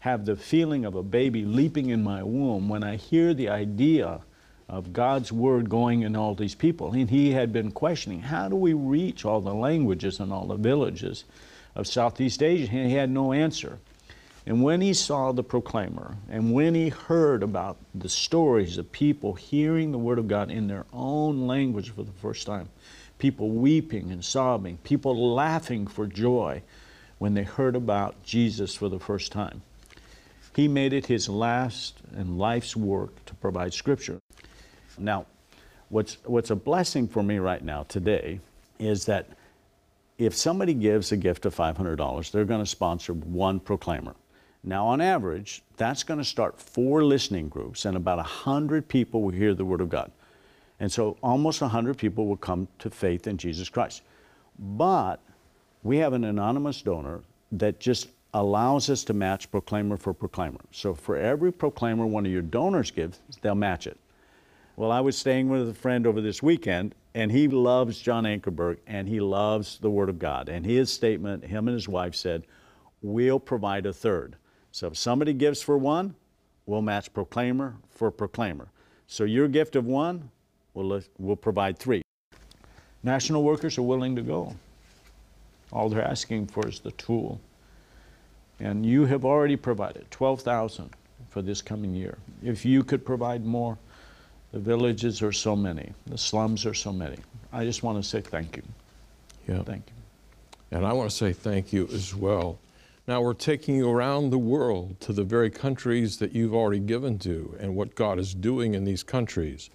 have 0.00 0.24
the 0.24 0.36
feeling 0.36 0.84
of 0.84 0.94
a 0.94 1.02
baby 1.02 1.44
leaping 1.44 1.88
in 1.88 2.04
my 2.04 2.22
womb 2.22 2.68
when 2.68 2.84
I 2.84 2.96
hear 2.96 3.34
the 3.34 3.48
idea 3.48 4.20
of 4.70 4.92
God's 4.92 5.32
Word 5.32 5.68
going 5.68 6.02
in 6.02 6.14
all 6.14 6.34
these 6.34 6.54
people? 6.54 6.92
And 6.92 7.10
he 7.10 7.32
had 7.32 7.52
been 7.52 7.72
questioning, 7.72 8.22
How 8.22 8.48
do 8.48 8.56
we 8.56 8.72
reach 8.72 9.24
all 9.24 9.40
the 9.40 9.52
languages 9.52 10.20
and 10.20 10.32
all 10.32 10.46
the 10.46 10.56
villages 10.56 11.24
of 11.74 11.86
Southeast 11.86 12.42
Asia? 12.42 12.70
And 12.72 12.88
he 12.88 12.94
had 12.94 13.10
no 13.10 13.32
answer. 13.32 13.78
And 14.46 14.62
when 14.62 14.80
he 14.80 14.94
saw 14.94 15.32
the 15.32 15.42
proclaimer, 15.42 16.16
and 16.30 16.54
when 16.54 16.74
he 16.74 16.88
heard 16.88 17.42
about 17.42 17.76
the 17.94 18.08
stories 18.08 18.78
of 18.78 18.90
people 18.90 19.34
hearing 19.34 19.92
the 19.92 19.98
Word 19.98 20.18
of 20.18 20.28
God 20.28 20.50
in 20.50 20.68
their 20.68 20.86
own 20.92 21.46
language 21.46 21.90
for 21.90 22.04
the 22.04 22.12
first 22.12 22.46
time, 22.46 22.68
people 23.18 23.50
weeping 23.50 24.10
and 24.10 24.24
sobbing, 24.24 24.78
people 24.78 25.34
laughing 25.34 25.86
for 25.86 26.06
joy 26.06 26.62
when 27.18 27.34
they 27.34 27.42
heard 27.42 27.76
about 27.76 28.22
Jesus 28.22 28.74
for 28.74 28.88
the 28.88 28.98
first 28.98 29.30
time, 29.30 29.62
he 30.56 30.68
made 30.68 30.92
it 30.92 31.06
his 31.06 31.28
last 31.28 31.98
and 32.16 32.38
life's 32.38 32.74
work 32.74 33.24
to 33.26 33.34
provide 33.34 33.74
Scripture. 33.74 34.19
Now, 35.00 35.26
what's, 35.88 36.18
what's 36.24 36.50
a 36.50 36.56
blessing 36.56 37.08
for 37.08 37.22
me 37.22 37.38
right 37.38 37.62
now 37.62 37.84
today 37.84 38.40
is 38.78 39.04
that 39.06 39.28
if 40.18 40.36
somebody 40.36 40.74
gives 40.74 41.12
a 41.12 41.16
gift 41.16 41.46
of 41.46 41.54
$500, 41.54 42.30
they're 42.30 42.44
going 42.44 42.60
to 42.60 42.66
sponsor 42.66 43.14
one 43.14 43.58
proclaimer. 43.58 44.14
Now, 44.62 44.86
on 44.88 45.00
average, 45.00 45.62
that's 45.76 46.02
going 46.02 46.18
to 46.18 46.24
start 46.24 46.60
four 46.60 47.02
listening 47.02 47.48
groups, 47.48 47.86
and 47.86 47.96
about 47.96 48.18
100 48.18 48.86
people 48.86 49.22
will 49.22 49.32
hear 49.32 49.54
the 49.54 49.64
Word 49.64 49.80
of 49.80 49.88
God. 49.88 50.12
And 50.80 50.92
so 50.92 51.16
almost 51.22 51.62
100 51.62 51.96
people 51.96 52.26
will 52.26 52.36
come 52.36 52.68
to 52.78 52.90
faith 52.90 53.26
in 53.26 53.38
Jesus 53.38 53.68
Christ. 53.68 54.02
But 54.58 55.20
we 55.82 55.96
have 55.98 56.12
an 56.12 56.24
anonymous 56.24 56.82
donor 56.82 57.20
that 57.52 57.80
just 57.80 58.08
allows 58.34 58.90
us 58.90 59.04
to 59.04 59.14
match 59.14 59.50
proclaimer 59.50 59.96
for 59.96 60.12
proclaimer. 60.12 60.60
So 60.70 60.94
for 60.94 61.16
every 61.16 61.52
proclaimer 61.52 62.06
one 62.06 62.26
of 62.26 62.32
your 62.32 62.42
donors 62.42 62.90
gives, 62.90 63.20
they'll 63.40 63.54
match 63.54 63.86
it. 63.86 63.98
Well, 64.80 64.92
I 64.92 65.00
was 65.00 65.18
staying 65.18 65.50
with 65.50 65.68
a 65.68 65.74
friend 65.74 66.06
over 66.06 66.22
this 66.22 66.42
weekend, 66.42 66.94
and 67.14 67.30
he 67.30 67.48
loves 67.48 68.00
John 68.00 68.24
Ankerberg 68.24 68.78
and 68.86 69.06
he 69.06 69.20
loves 69.20 69.76
the 69.78 69.90
Word 69.90 70.08
of 70.08 70.18
God. 70.18 70.48
And 70.48 70.64
his 70.64 70.90
statement, 70.90 71.44
him 71.44 71.68
and 71.68 71.74
his 71.74 71.86
wife 71.86 72.14
said, 72.14 72.44
We'll 73.02 73.38
provide 73.38 73.84
a 73.84 73.92
third. 73.92 74.36
So 74.72 74.86
if 74.86 74.96
somebody 74.96 75.34
gives 75.34 75.60
for 75.60 75.76
one, 75.76 76.14
we'll 76.64 76.80
match 76.80 77.12
proclaimer 77.12 77.76
for 77.90 78.10
proclaimer. 78.10 78.68
So 79.06 79.24
your 79.24 79.48
gift 79.48 79.76
of 79.76 79.84
one, 79.84 80.30
we'll, 80.72 81.02
we'll 81.18 81.36
provide 81.36 81.78
three. 81.78 82.00
National 83.02 83.42
workers 83.42 83.76
are 83.76 83.82
willing 83.82 84.16
to 84.16 84.22
go. 84.22 84.56
All 85.74 85.90
they're 85.90 86.02
asking 86.02 86.46
for 86.46 86.66
is 86.66 86.80
the 86.80 86.92
tool. 86.92 87.38
And 88.58 88.86
you 88.86 89.04
have 89.04 89.26
already 89.26 89.56
provided 89.56 90.10
12,000 90.10 90.88
for 91.28 91.42
this 91.42 91.60
coming 91.60 91.94
year. 91.94 92.16
If 92.42 92.64
you 92.64 92.82
could 92.82 93.04
provide 93.04 93.44
more, 93.44 93.76
the 94.52 94.58
villages 94.58 95.22
are 95.22 95.32
so 95.32 95.54
many, 95.54 95.92
the 96.06 96.18
slums 96.18 96.66
are 96.66 96.74
so 96.74 96.92
many. 96.92 97.16
I 97.52 97.64
just 97.64 97.82
want 97.82 98.02
to 98.02 98.08
say 98.08 98.20
thank 98.20 98.56
you. 98.56 98.62
Yeah. 99.48 99.62
Thank 99.62 99.84
you. 99.88 100.76
And 100.76 100.86
I 100.86 100.92
want 100.92 101.10
to 101.10 101.16
say 101.16 101.32
thank 101.32 101.72
you 101.72 101.88
as 101.92 102.14
well. 102.14 102.58
Now 103.08 103.20
we're 103.20 103.34
taking 103.34 103.74
you 103.74 103.90
around 103.90 104.30
the 104.30 104.38
world 104.38 105.00
to 105.00 105.12
the 105.12 105.24
very 105.24 105.50
countries 105.50 106.18
that 106.18 106.32
you've 106.32 106.54
already 106.54 106.78
given 106.78 107.18
to 107.20 107.56
and 107.58 107.74
what 107.74 107.94
God 107.94 108.18
is 108.18 108.34
doing 108.34 108.74
in 108.74 108.84
these 108.84 109.02
countries. 109.02 109.70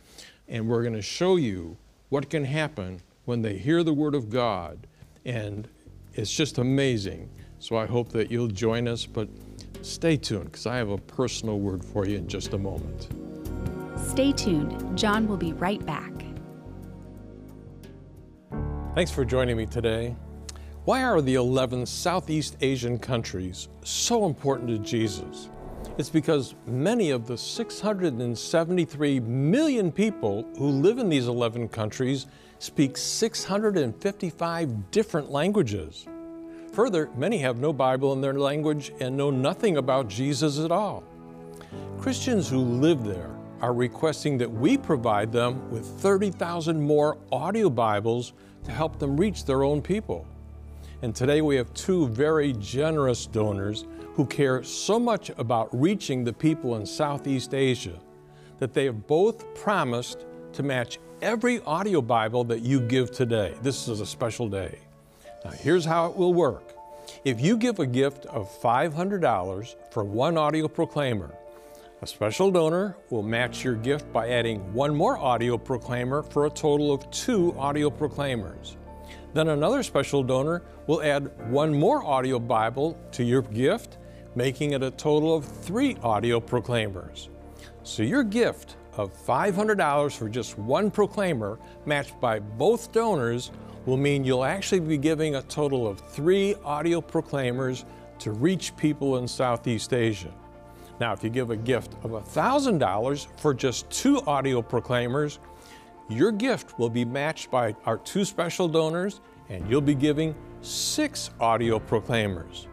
And 0.48 0.70
we're 0.70 0.84
going 0.84 0.94
to 0.94 1.02
show 1.02 1.36
you 1.36 1.76
what 2.10 2.30
can 2.30 2.46
happen 2.46 3.02
when 3.26 3.42
they 3.42 3.58
hear 3.58 3.84
the 3.84 3.94
Word 3.94 4.16
of 4.16 4.30
God. 4.30 4.88
And 5.26 5.68
it's 6.14 6.32
just 6.34 6.60
amazing. 6.60 7.30
So 7.60 7.76
I 7.76 7.88
hope 7.88 8.10
that 8.10 8.32
you'll 8.32 8.48
join 8.48 8.88
us, 8.88 9.06
but 9.06 9.28
stay 9.82 10.16
tuned 10.18 10.46
because 10.46 10.66
I 10.66 10.78
have 10.78 10.90
a 10.90 10.98
personal 10.98 11.60
word 11.60 11.84
for 11.84 12.06
you 12.06 12.18
in 12.18 12.28
just 12.28 12.54
a 12.54 12.58
moment. 12.58 13.10
Stay 14.06 14.32
tuned. 14.32 14.98
John 14.98 15.28
will 15.28 15.38
be 15.38 15.54
right 15.54 15.84
back. 15.86 16.12
Thanks 18.94 19.12
for 19.12 19.26
joining 19.26 19.58
me 19.58 19.66
today. 19.66 20.16
Why 20.86 21.04
are 21.04 21.20
the 21.22 21.36
11 21.36 21.86
Southeast 21.86 22.58
Asian 22.62 23.00
countries 23.00 23.68
so 23.84 24.26
important 24.26 24.70
to 24.70 24.78
Jesus? 24.78 25.50
It's 25.98 26.10
because 26.10 26.56
many 26.68 27.10
of 27.10 27.26
the 27.26 27.38
673 27.38 29.20
million 29.22 29.92
people 29.92 30.48
who 30.58 30.68
live 30.68 31.00
in 31.00 31.10
these 31.10 31.28
11 31.28 31.70
countries 31.70 32.28
speak 32.60 32.98
655 32.98 34.92
different 34.92 35.32
languages. 35.32 36.06
Further, 36.74 37.10
many 37.18 37.40
have 37.40 37.58
no 37.58 37.74
Bible 37.74 38.14
in 38.14 38.22
their 38.22 38.34
language 38.34 38.92
and 39.00 39.18
know 39.18 39.32
nothing 39.32 39.78
about 39.78 40.08
Jesus 40.08 40.60
at 40.60 40.72
all. 40.72 41.04
Christians 41.98 42.48
who 42.48 42.60
live 42.60 43.04
there 43.04 43.32
are 43.62 43.74
requesting 43.74 44.38
that 44.40 44.52
we 44.52 44.78
provide 44.78 45.32
them 45.32 45.70
with 45.72 45.86
30,000 45.86 46.82
more 46.82 47.18
audio 47.32 47.70
Bibles 47.70 48.34
to 48.64 48.72
help 48.72 49.00
them 49.00 49.18
reach 49.18 49.46
their 49.46 49.64
own 49.64 49.82
people. 49.82 50.28
And 51.02 51.16
today 51.16 51.42
we 51.42 51.56
have 51.56 51.74
two 51.74 52.08
very 52.08 52.54
generous 52.54 53.26
donors 53.26 53.86
who 54.16 54.26
care 54.26 54.64
so 54.64 55.00
much 55.00 55.30
about 55.38 55.70
reaching 55.80 56.24
the 56.24 56.34
people 56.34 56.76
in 56.76 56.86
Southeast 56.86 57.54
Asia 57.54 58.00
that 58.60 58.74
they 58.74 58.86
have 58.86 59.08
both 59.08 59.54
promised 59.56 60.26
to 60.54 60.64
match 60.64 61.00
every 61.22 61.62
audio 61.62 62.02
Bible 62.02 62.44
that 62.46 62.62
you 62.62 62.80
give 62.80 63.12
today. 63.12 63.54
This 63.62 63.88
is 63.88 64.00
a 64.00 64.06
special 64.06 64.48
day. 64.48 64.80
Now, 65.44 65.52
here's 65.52 65.86
how 65.86 66.08
it 66.08 66.16
will 66.16 66.34
work. 66.34 66.74
If 67.24 67.42
you 67.42 67.58
give 67.58 67.80
a 67.80 67.86
gift 67.86 68.26
of 68.28 68.50
$500 68.62 69.76
for 69.92 70.04
one 70.04 70.38
audio 70.38 70.68
proclaimer, 70.68 71.32
a 72.06 72.08
special 72.08 72.52
donor 72.52 72.96
will 73.10 73.24
match 73.24 73.64
your 73.64 73.74
gift 73.74 74.14
by 74.14 74.30
adding 74.30 74.60
one 74.72 74.94
more 74.94 75.18
audio 75.18 75.58
proclaimer 75.58 76.22
for 76.22 76.46
a 76.46 76.50
total 76.52 76.94
of 76.94 77.10
two 77.10 77.52
audio 77.58 77.90
proclaimers. 77.90 78.78
Then 79.34 79.48
another 79.48 79.82
special 79.82 80.22
donor 80.22 80.62
will 80.86 81.02
add 81.02 81.32
one 81.50 81.74
more 81.74 82.06
audio 82.06 82.38
Bible 82.38 82.96
to 83.14 83.24
your 83.24 83.42
gift, 83.42 83.98
making 84.36 84.74
it 84.74 84.84
a 84.84 84.92
total 84.92 85.36
of 85.36 85.46
three 85.46 85.98
audio 86.04 86.40
proclaimers. 86.40 87.30
So 87.82 88.04
your 88.04 88.24
gift 88.24 88.76
of 88.94 89.12
$500 89.26 90.16
for 90.16 90.30
just 90.30 90.60
one 90.60 90.92
proclaimer, 90.92 91.58
matched 91.88 92.20
by 92.22 92.38
both 92.38 92.92
donors, 92.92 93.50
will 93.88 93.98
mean 93.98 94.24
you'll 94.24 94.46
actually 94.46 94.82
be 94.82 95.00
giving 95.00 95.38
a 95.38 95.42
total 95.42 95.88
of 95.88 96.00
three 96.02 96.54
audio 96.64 97.02
proclaimers 97.02 97.84
to 98.20 98.30
reach 98.32 98.78
people 98.78 99.18
in 99.18 99.28
Southeast 99.28 99.92
Asia. 99.92 100.32
Now, 101.00 101.12
if 101.14 101.24
you 101.24 101.30
give 101.30 101.50
a 101.50 101.58
gift 101.58 101.94
of 102.04 102.12
$1,000 102.12 103.40
for 103.40 103.54
just 103.54 103.90
two 103.90 104.22
audio 104.22 104.62
proclaimers, 104.62 105.40
your 106.08 106.32
gift 106.32 106.78
will 106.80 106.90
be 106.90 107.04
matched 107.04 107.52
by 107.52 107.76
our 107.86 107.98
two 107.98 108.24
special 108.24 108.68
donors, 108.68 109.22
and 109.50 109.70
you'll 109.70 109.82
be 109.82 109.96
giving 109.96 110.36
six 110.62 111.32
audio 111.40 111.80
proclaimers. 111.80 112.68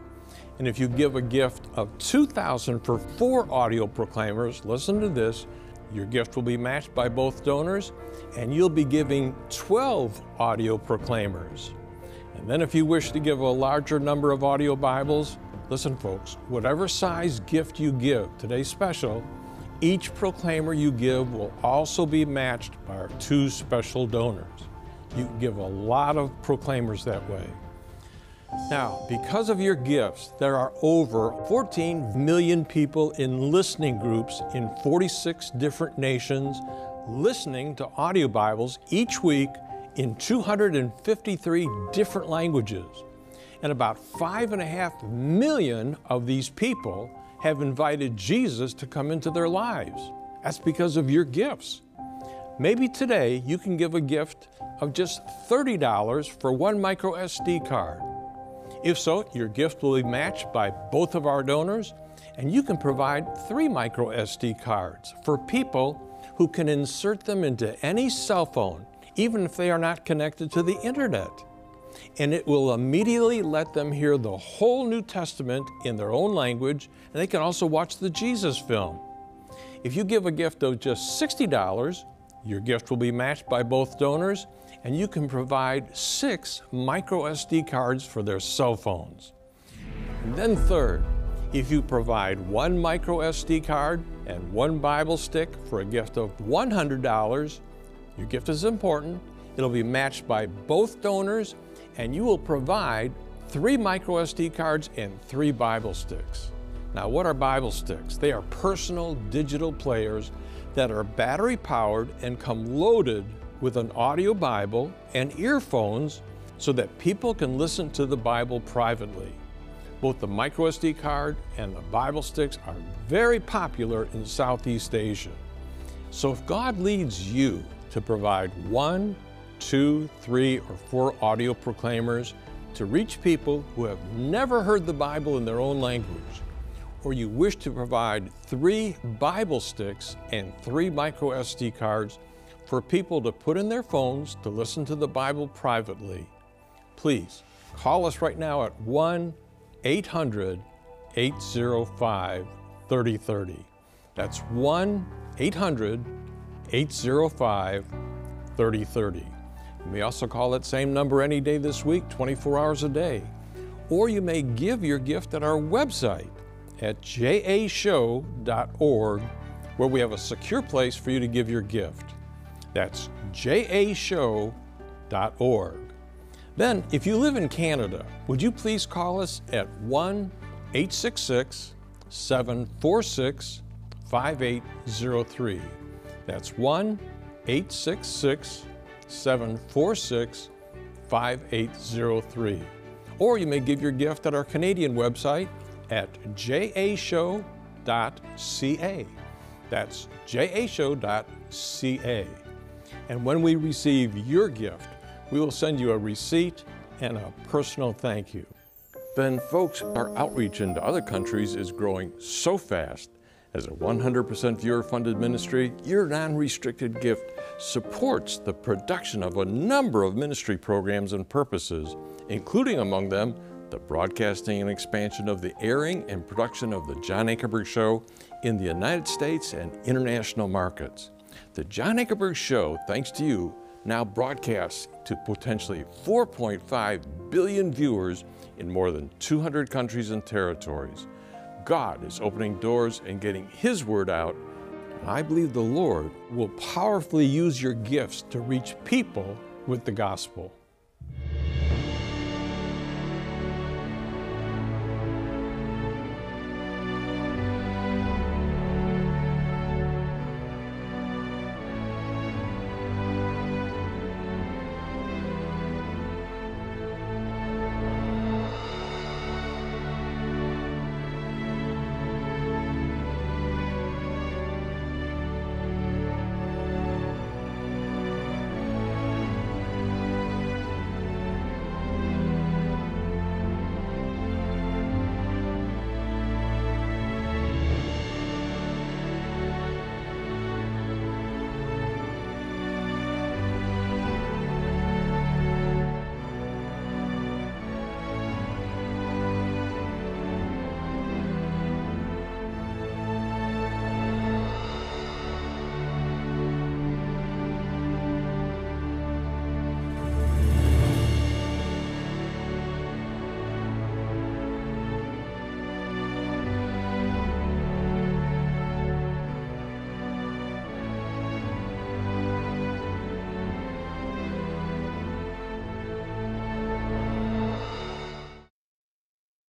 And 0.59 0.69
if 0.69 0.79
you 0.79 0.87
give 0.87 1.17
a 1.17 1.23
gift 1.23 1.67
of 1.75 1.97
2000 1.99 2.81
for 2.81 2.99
four 2.99 3.51
audio 3.53 3.87
proclaimers, 3.87 4.65
listen 4.65 5.01
to 5.01 5.09
this, 5.09 5.47
your 5.93 6.07
gift 6.07 6.37
will 6.37 6.43
be 6.43 6.57
matched 6.57 6.95
by 6.95 7.09
both 7.09 7.45
donors, 7.45 7.93
and 8.37 8.55
you'll 8.55 8.69
be 8.69 8.85
giving 8.85 9.35
12 9.51 10.23
audio 10.39 10.79
proclaimers. 10.79 11.73
And 12.37 12.49
then 12.49 12.63
if 12.63 12.75
you 12.75 12.85
wish 12.85 13.11
to 13.13 13.21
give 13.21 13.41
a 13.41 13.51
larger 13.51 13.99
number 13.99 14.31
of 14.31 14.45
audio 14.45 14.77
Bibles, 14.77 15.39
listen 15.71 15.97
folks, 15.97 16.35
whatever 16.49 16.89
size 16.89 17.41
gift 17.41 17.81
you 17.81 17.93
give, 17.93 18.29
today's 18.39 18.69
special, 18.69 19.25
each 19.81 20.15
proclaimer 20.15 20.73
you 20.73 20.93
give 20.93 21.33
will 21.33 21.53
also 21.63 22.07
be 22.07 22.25
matched 22.25 22.73
by 22.87 22.97
our 22.97 23.09
two 23.19 23.51
special 23.51 24.07
donors. 24.07 24.47
You 25.17 25.31
give 25.41 25.57
a 25.57 25.67
lot 25.67 26.17
of 26.17 26.31
proclaimers 26.43 27.05
that 27.05 27.29
way. 27.29 27.45
Now, 28.71 29.05
because 29.09 29.49
of 29.49 29.61
your 29.61 29.75
gifts, 29.75 30.33
there 30.39 30.57
are 30.57 30.73
over 30.83 31.33
14 31.49 32.25
million 32.25 32.65
people 32.65 33.13
in 33.13 33.51
listening 33.51 33.99
groups 33.99 34.43
in 34.55 34.71
46 34.83 35.51
different 35.59 35.99
nations 35.99 36.59
listening 37.09 37.75
to 37.77 37.89
audio 37.97 38.29
Bibles 38.29 38.79
each 38.91 39.23
week 39.23 39.49
in 39.97 40.15
253 40.17 41.69
different 41.93 42.29
languages. 42.29 42.87
And 43.63 43.71
about 43.71 43.99
five 43.99 44.53
and 44.53 44.61
a 44.61 44.67
half 44.67 45.03
million 45.05 45.97
of 46.07 46.27
these 46.27 46.49
people 46.49 47.11
have 47.43 47.63
invited 47.63 48.17
Jesus 48.17 48.75
to 48.75 48.87
come 48.87 49.11
into 49.11 49.31
their 49.31 49.49
lives. 49.49 50.11
That's 50.43 50.59
because 50.59 50.97
of 50.97 51.11
your 51.11 51.25
gifts. 51.25 51.81
Maybe 52.59 52.89
today 52.89 53.43
you 53.47 53.59
can 53.59 53.77
give 53.77 53.95
a 53.95 54.01
gift 54.01 54.49
of 54.81 54.93
just 54.93 55.25
$30 55.49 56.41
for 56.41 56.53
one 56.53 56.81
micro 56.81 57.13
SD 57.13 57.67
card. 57.69 58.01
If 58.85 58.99
so, 58.99 59.29
your 59.33 59.49
gift 59.49 59.83
will 59.83 59.95
be 59.95 60.03
matched 60.03 60.53
by 60.53 60.71
both 60.71 61.15
of 61.15 61.27
our 61.27 61.43
donors, 61.43 61.95
and 62.37 62.53
you 62.53 62.63
can 62.63 62.77
provide 62.77 63.39
three 63.47 63.69
micro 63.69 64.09
SD 64.09 64.61
cards 64.63 65.15
for 65.25 65.39
people 65.39 66.01
who 66.37 66.49
can 66.49 66.69
insert 66.69 67.21
them 67.21 67.45
into 67.45 67.79
any 67.85 68.11
cell 68.11 68.47
phone, 68.47 68.87
even 69.15 69.45
if 69.45 69.57
they 69.57 69.71
are 69.71 69.79
not 69.79 70.05
connected 70.05 70.51
to 70.51 70.63
the 70.63 70.81
internet. 70.83 71.31
And 72.19 72.33
it 72.33 72.47
will 72.47 72.75
immediately 72.75 73.43
let 73.43 73.73
them 73.73 73.93
hear 73.93 74.19
the 74.19 74.37
whole 74.37 74.87
New 74.87 75.03
Testament 75.03 75.69
in 75.85 75.97
their 75.97 76.11
own 76.11 76.35
language, 76.35 76.89
and 77.13 77.21
they 77.21 77.27
can 77.27 77.41
also 77.41 77.67
watch 77.67 77.99
the 77.99 78.11
Jesus 78.11 78.59
film. 78.59 78.99
If 79.85 79.97
you 79.97 80.05
give 80.05 80.27
a 80.27 80.31
gift 80.31 80.63
of 80.63 80.79
just 80.79 81.21
$60, 81.21 82.05
your 82.45 82.61
gift 82.61 82.91
will 82.91 82.97
be 82.97 83.13
matched 83.13 83.47
by 83.49 83.63
both 83.63 83.99
donors, 83.99 84.47
and 84.85 84.99
you 84.99 85.07
can 85.07 85.29
provide 85.29 85.97
six 85.97 86.63
micro 86.73 87.23
SD 87.23 87.69
cards 87.69 88.05
for 88.05 88.23
their 88.23 88.41
cell 88.41 88.77
phones. 88.77 89.33
And 90.25 90.35
then, 90.35 90.57
third, 90.57 91.05
if 91.53 91.71
you 91.71 91.83
provide 91.83 92.41
one 92.41 92.79
micro 92.79 93.19
SD 93.19 93.65
card 93.65 94.03
and 94.27 94.53
one 94.53 94.79
Bible 94.79 95.17
stick 95.17 95.51
for 95.69 95.81
a 95.81 95.85
gift 95.85 96.17
of 96.17 96.37
$100, 96.39 97.61
your 98.17 98.27
gift 98.27 98.49
is 98.49 98.65
important. 98.65 99.21
It'll 99.57 99.69
be 99.69 99.83
matched 99.83 100.27
by 100.27 100.47
both 100.47 101.03
donors, 101.03 101.55
and 101.97 102.15
you 102.15 102.25
will 102.25 102.39
provide 102.39 103.13
three 103.49 103.77
micro 103.77 104.17
SD 104.17 104.55
cards 104.55 104.91
and 104.97 105.21
three 105.23 105.53
Bible 105.53 105.95
sticks. 105.95 106.53
Now, 106.95 107.09
what 107.09 107.27
are 107.27 107.35
Bible 107.35 107.71
sticks? 107.71 108.17
They 108.17 108.33
are 108.33 108.43
personal 108.43 109.15
digital 109.31 109.73
players 109.73 110.31
that 110.75 110.91
are 110.91 111.05
battery 111.05 111.57
powered 111.57 112.09
and 112.23 112.39
come 112.39 112.75
loaded 112.75 113.25
with 113.61 113.77
an 113.77 113.91
audio 113.93 114.35
Bible 114.35 114.93
and 115.15 115.39
earphones 115.39 116.23
so 116.59 116.73
that 116.73 116.99
people 116.99 117.35
can 117.35 117.59
listen 117.59 117.91
to 117.91 118.07
the 118.07 118.17
Bible 118.17 118.61
privately. 118.61 119.33
Both 120.01 120.21
the 120.21 120.29
microSD 120.29 120.99
card 120.99 121.37
and 121.57 121.75
the 121.75 121.81
Bible 121.83 122.23
sticks 122.23 122.59
are 122.67 122.75
very 123.09 123.39
popular 123.41 124.09
in 124.13 124.27
Southeast 124.27 124.95
Asia. 124.95 125.31
So 126.11 126.33
if 126.33 126.45
God 126.45 126.79
leads 126.79 127.33
you 127.33 127.65
to 127.91 128.01
provide 128.01 128.51
one, 128.69 129.15
two, 129.69 130.09
three, 130.21 130.59
or 130.59 130.77
four 130.91 131.15
audio 131.23 131.55
proclaimers 131.55 132.35
to 132.75 132.85
reach 132.85 133.21
people 133.23 133.65
who 133.75 133.85
have 133.85 133.99
never 134.15 134.63
heard 134.63 134.87
the 134.87 134.93
Bible 134.93 135.39
in 135.39 135.45
their 135.45 135.61
own 135.61 135.81
language, 135.81 136.43
or 137.05 137.13
you 137.13 137.29
wish 137.29 137.57
to 137.57 137.71
provide 137.71 138.33
three 138.45 138.97
Bible 139.19 139.61
sticks 139.61 140.17
and 140.31 140.53
three 140.63 140.91
micro 140.91 141.31
SD 141.31 141.77
cards 141.77 142.19
for 142.67 142.81
people 142.81 143.21
to 143.21 143.33
put 143.33 143.57
in 143.57 143.69
their 143.69 143.83
phones 143.83 144.37
to 144.43 144.49
listen 144.49 144.85
to 144.87 144.95
the 144.95 145.09
Bible 145.09 145.49
privately, 145.49 146.27
please 146.97 147.43
call 147.77 148.07
us 148.07 148.23
right 148.23 148.39
now 148.39 148.65
at 148.65 148.81
1 148.81 149.35
800 149.85 150.61
805 151.17 152.47
3030. 152.89 153.65
That's 154.15 154.39
1 154.39 155.07
800 155.39 156.05
805 156.73 157.85
3030. 158.57 159.27
You 159.85 159.93
may 159.93 160.03
also 160.03 160.27
call 160.27 160.51
that 160.51 160.65
same 160.65 160.93
number 160.93 161.23
any 161.23 161.41
day 161.41 161.59
this 161.59 161.85
week, 161.85 162.09
24 162.09 162.59
hours 162.59 162.83
a 162.85 162.89
day. 162.89 163.23
Or 163.91 164.09
you 164.09 164.23
may 164.23 164.43
give 164.43 164.85
your 164.85 164.99
gift 164.99 165.35
at 165.35 165.43
our 165.43 165.59
website 165.59 166.31
at 166.81 167.01
jashow.org, 167.03 168.23
where 169.77 169.89
we 169.89 170.01
have 170.01 170.13
a 170.13 170.19
secure 170.19 170.63
place 170.63 170.97
for 170.97 171.11
you 171.11 171.21
to 171.21 171.29
give 171.29 171.51
your 171.51 171.63
gift. 171.63 172.15
That's 172.75 173.09
jashow.org. 173.33 174.53
Then, 176.57 176.85
if 176.93 177.07
you 177.07 177.17
live 177.17 177.37
in 177.37 177.49
Canada, 177.49 178.05
would 178.27 178.43
you 178.43 178.53
please 178.53 178.85
call 178.85 179.21
us 179.21 179.41
at 179.53 179.69
1 179.81 180.31
866 180.75 181.75
746 182.09 183.63
5803. 184.13 185.61
That's 186.27 186.51
1 186.59 186.99
866 187.47 188.67
746 189.13 190.49
5803. 191.09 192.61
Or 193.19 193.39
you 193.39 193.47
may 193.47 193.61
give 193.61 193.83
your 193.83 193.93
gift 193.93 194.27
at 194.27 194.35
our 194.35 194.45
Canadian 194.45 194.95
website 194.95 195.49
at 195.91 196.13
jashow.ca. 196.35 197.45
That's 199.71 200.09
jashow.ca. 200.27 202.27
And 203.09 203.25
when 203.25 203.41
we 203.43 203.57
receive 203.57 204.17
your 204.17 204.49
gift, 204.49 204.89
we 205.31 205.41
will 205.41 205.51
send 205.51 205.81
you 205.81 205.91
a 205.93 205.99
receipt 205.99 206.65
and 207.01 207.17
a 207.17 207.33
personal 207.49 207.93
thank 207.93 208.35
you. 208.35 208.47
Then, 209.17 209.41
folks, 209.51 209.83
our 209.83 210.17
outreach 210.17 210.63
into 210.63 210.83
other 210.83 211.03
countries 211.03 211.55
is 211.55 211.73
growing 211.73 212.13
so 212.19 212.57
fast. 212.57 213.11
As 213.55 213.67
a 213.67 213.71
100% 213.71 214.59
viewer 214.59 214.83
funded 214.83 215.19
ministry, 215.19 215.75
your 215.85 216.07
non 216.07 216.35
restricted 216.35 217.03
gift 217.03 217.31
supports 217.63 218.39
the 218.39 218.53
production 218.53 219.23
of 219.23 219.37
a 219.37 219.45
number 219.45 220.03
of 220.03 220.17
ministry 220.17 220.59
programs 220.59 221.13
and 221.13 221.29
purposes, 221.29 221.95
including 222.29 222.81
among 222.81 223.09
them 223.09 223.37
the 223.71 223.79
broadcasting 223.79 224.61
and 224.61 224.69
expansion 224.69 225.29
of 225.29 225.41
the 225.41 225.55
airing 225.63 226.05
and 226.11 226.27
production 226.27 226.73
of 226.73 226.87
The 226.89 226.97
John 226.97 227.27
Ankerberg 227.29 227.65
Show 227.65 228.05
in 228.43 228.59
the 228.59 228.65
United 228.65 229.07
States 229.07 229.53
and 229.55 229.73
international 229.87 230.49
markets. 230.49 231.13
The 231.55 231.63
John 231.65 231.99
Ankerberg 231.99 232.35
Show, 232.35 232.79
thanks 232.89 233.13
to 233.13 233.25
you, 233.25 233.55
now 233.85 234.05
broadcasts 234.05 234.89
to 235.05 235.17
potentially 235.25 235.85
4.5 236.05 237.31
billion 237.31 237.73
viewers 237.73 238.25
in 238.59 238.69
more 238.71 238.91
than 238.91 239.09
200 239.21 239.71
countries 239.71 240.11
and 240.11 240.27
territories. 240.27 241.07
God 241.65 242.05
is 242.05 242.21
opening 242.21 242.59
doors 242.59 243.01
and 243.07 243.21
getting 243.21 243.49
His 243.49 243.85
word 243.85 244.11
out. 244.11 244.37
I 245.07 245.21
believe 245.21 245.53
the 245.53 245.61
Lord 245.61 246.11
will 246.31 246.51
powerfully 246.51 247.27
use 247.27 247.61
your 247.61 247.75
gifts 247.75 248.23
to 248.31 248.39
reach 248.39 248.77
people 248.85 249.37
with 249.67 249.85
the 249.85 249.91
gospel. 249.91 250.53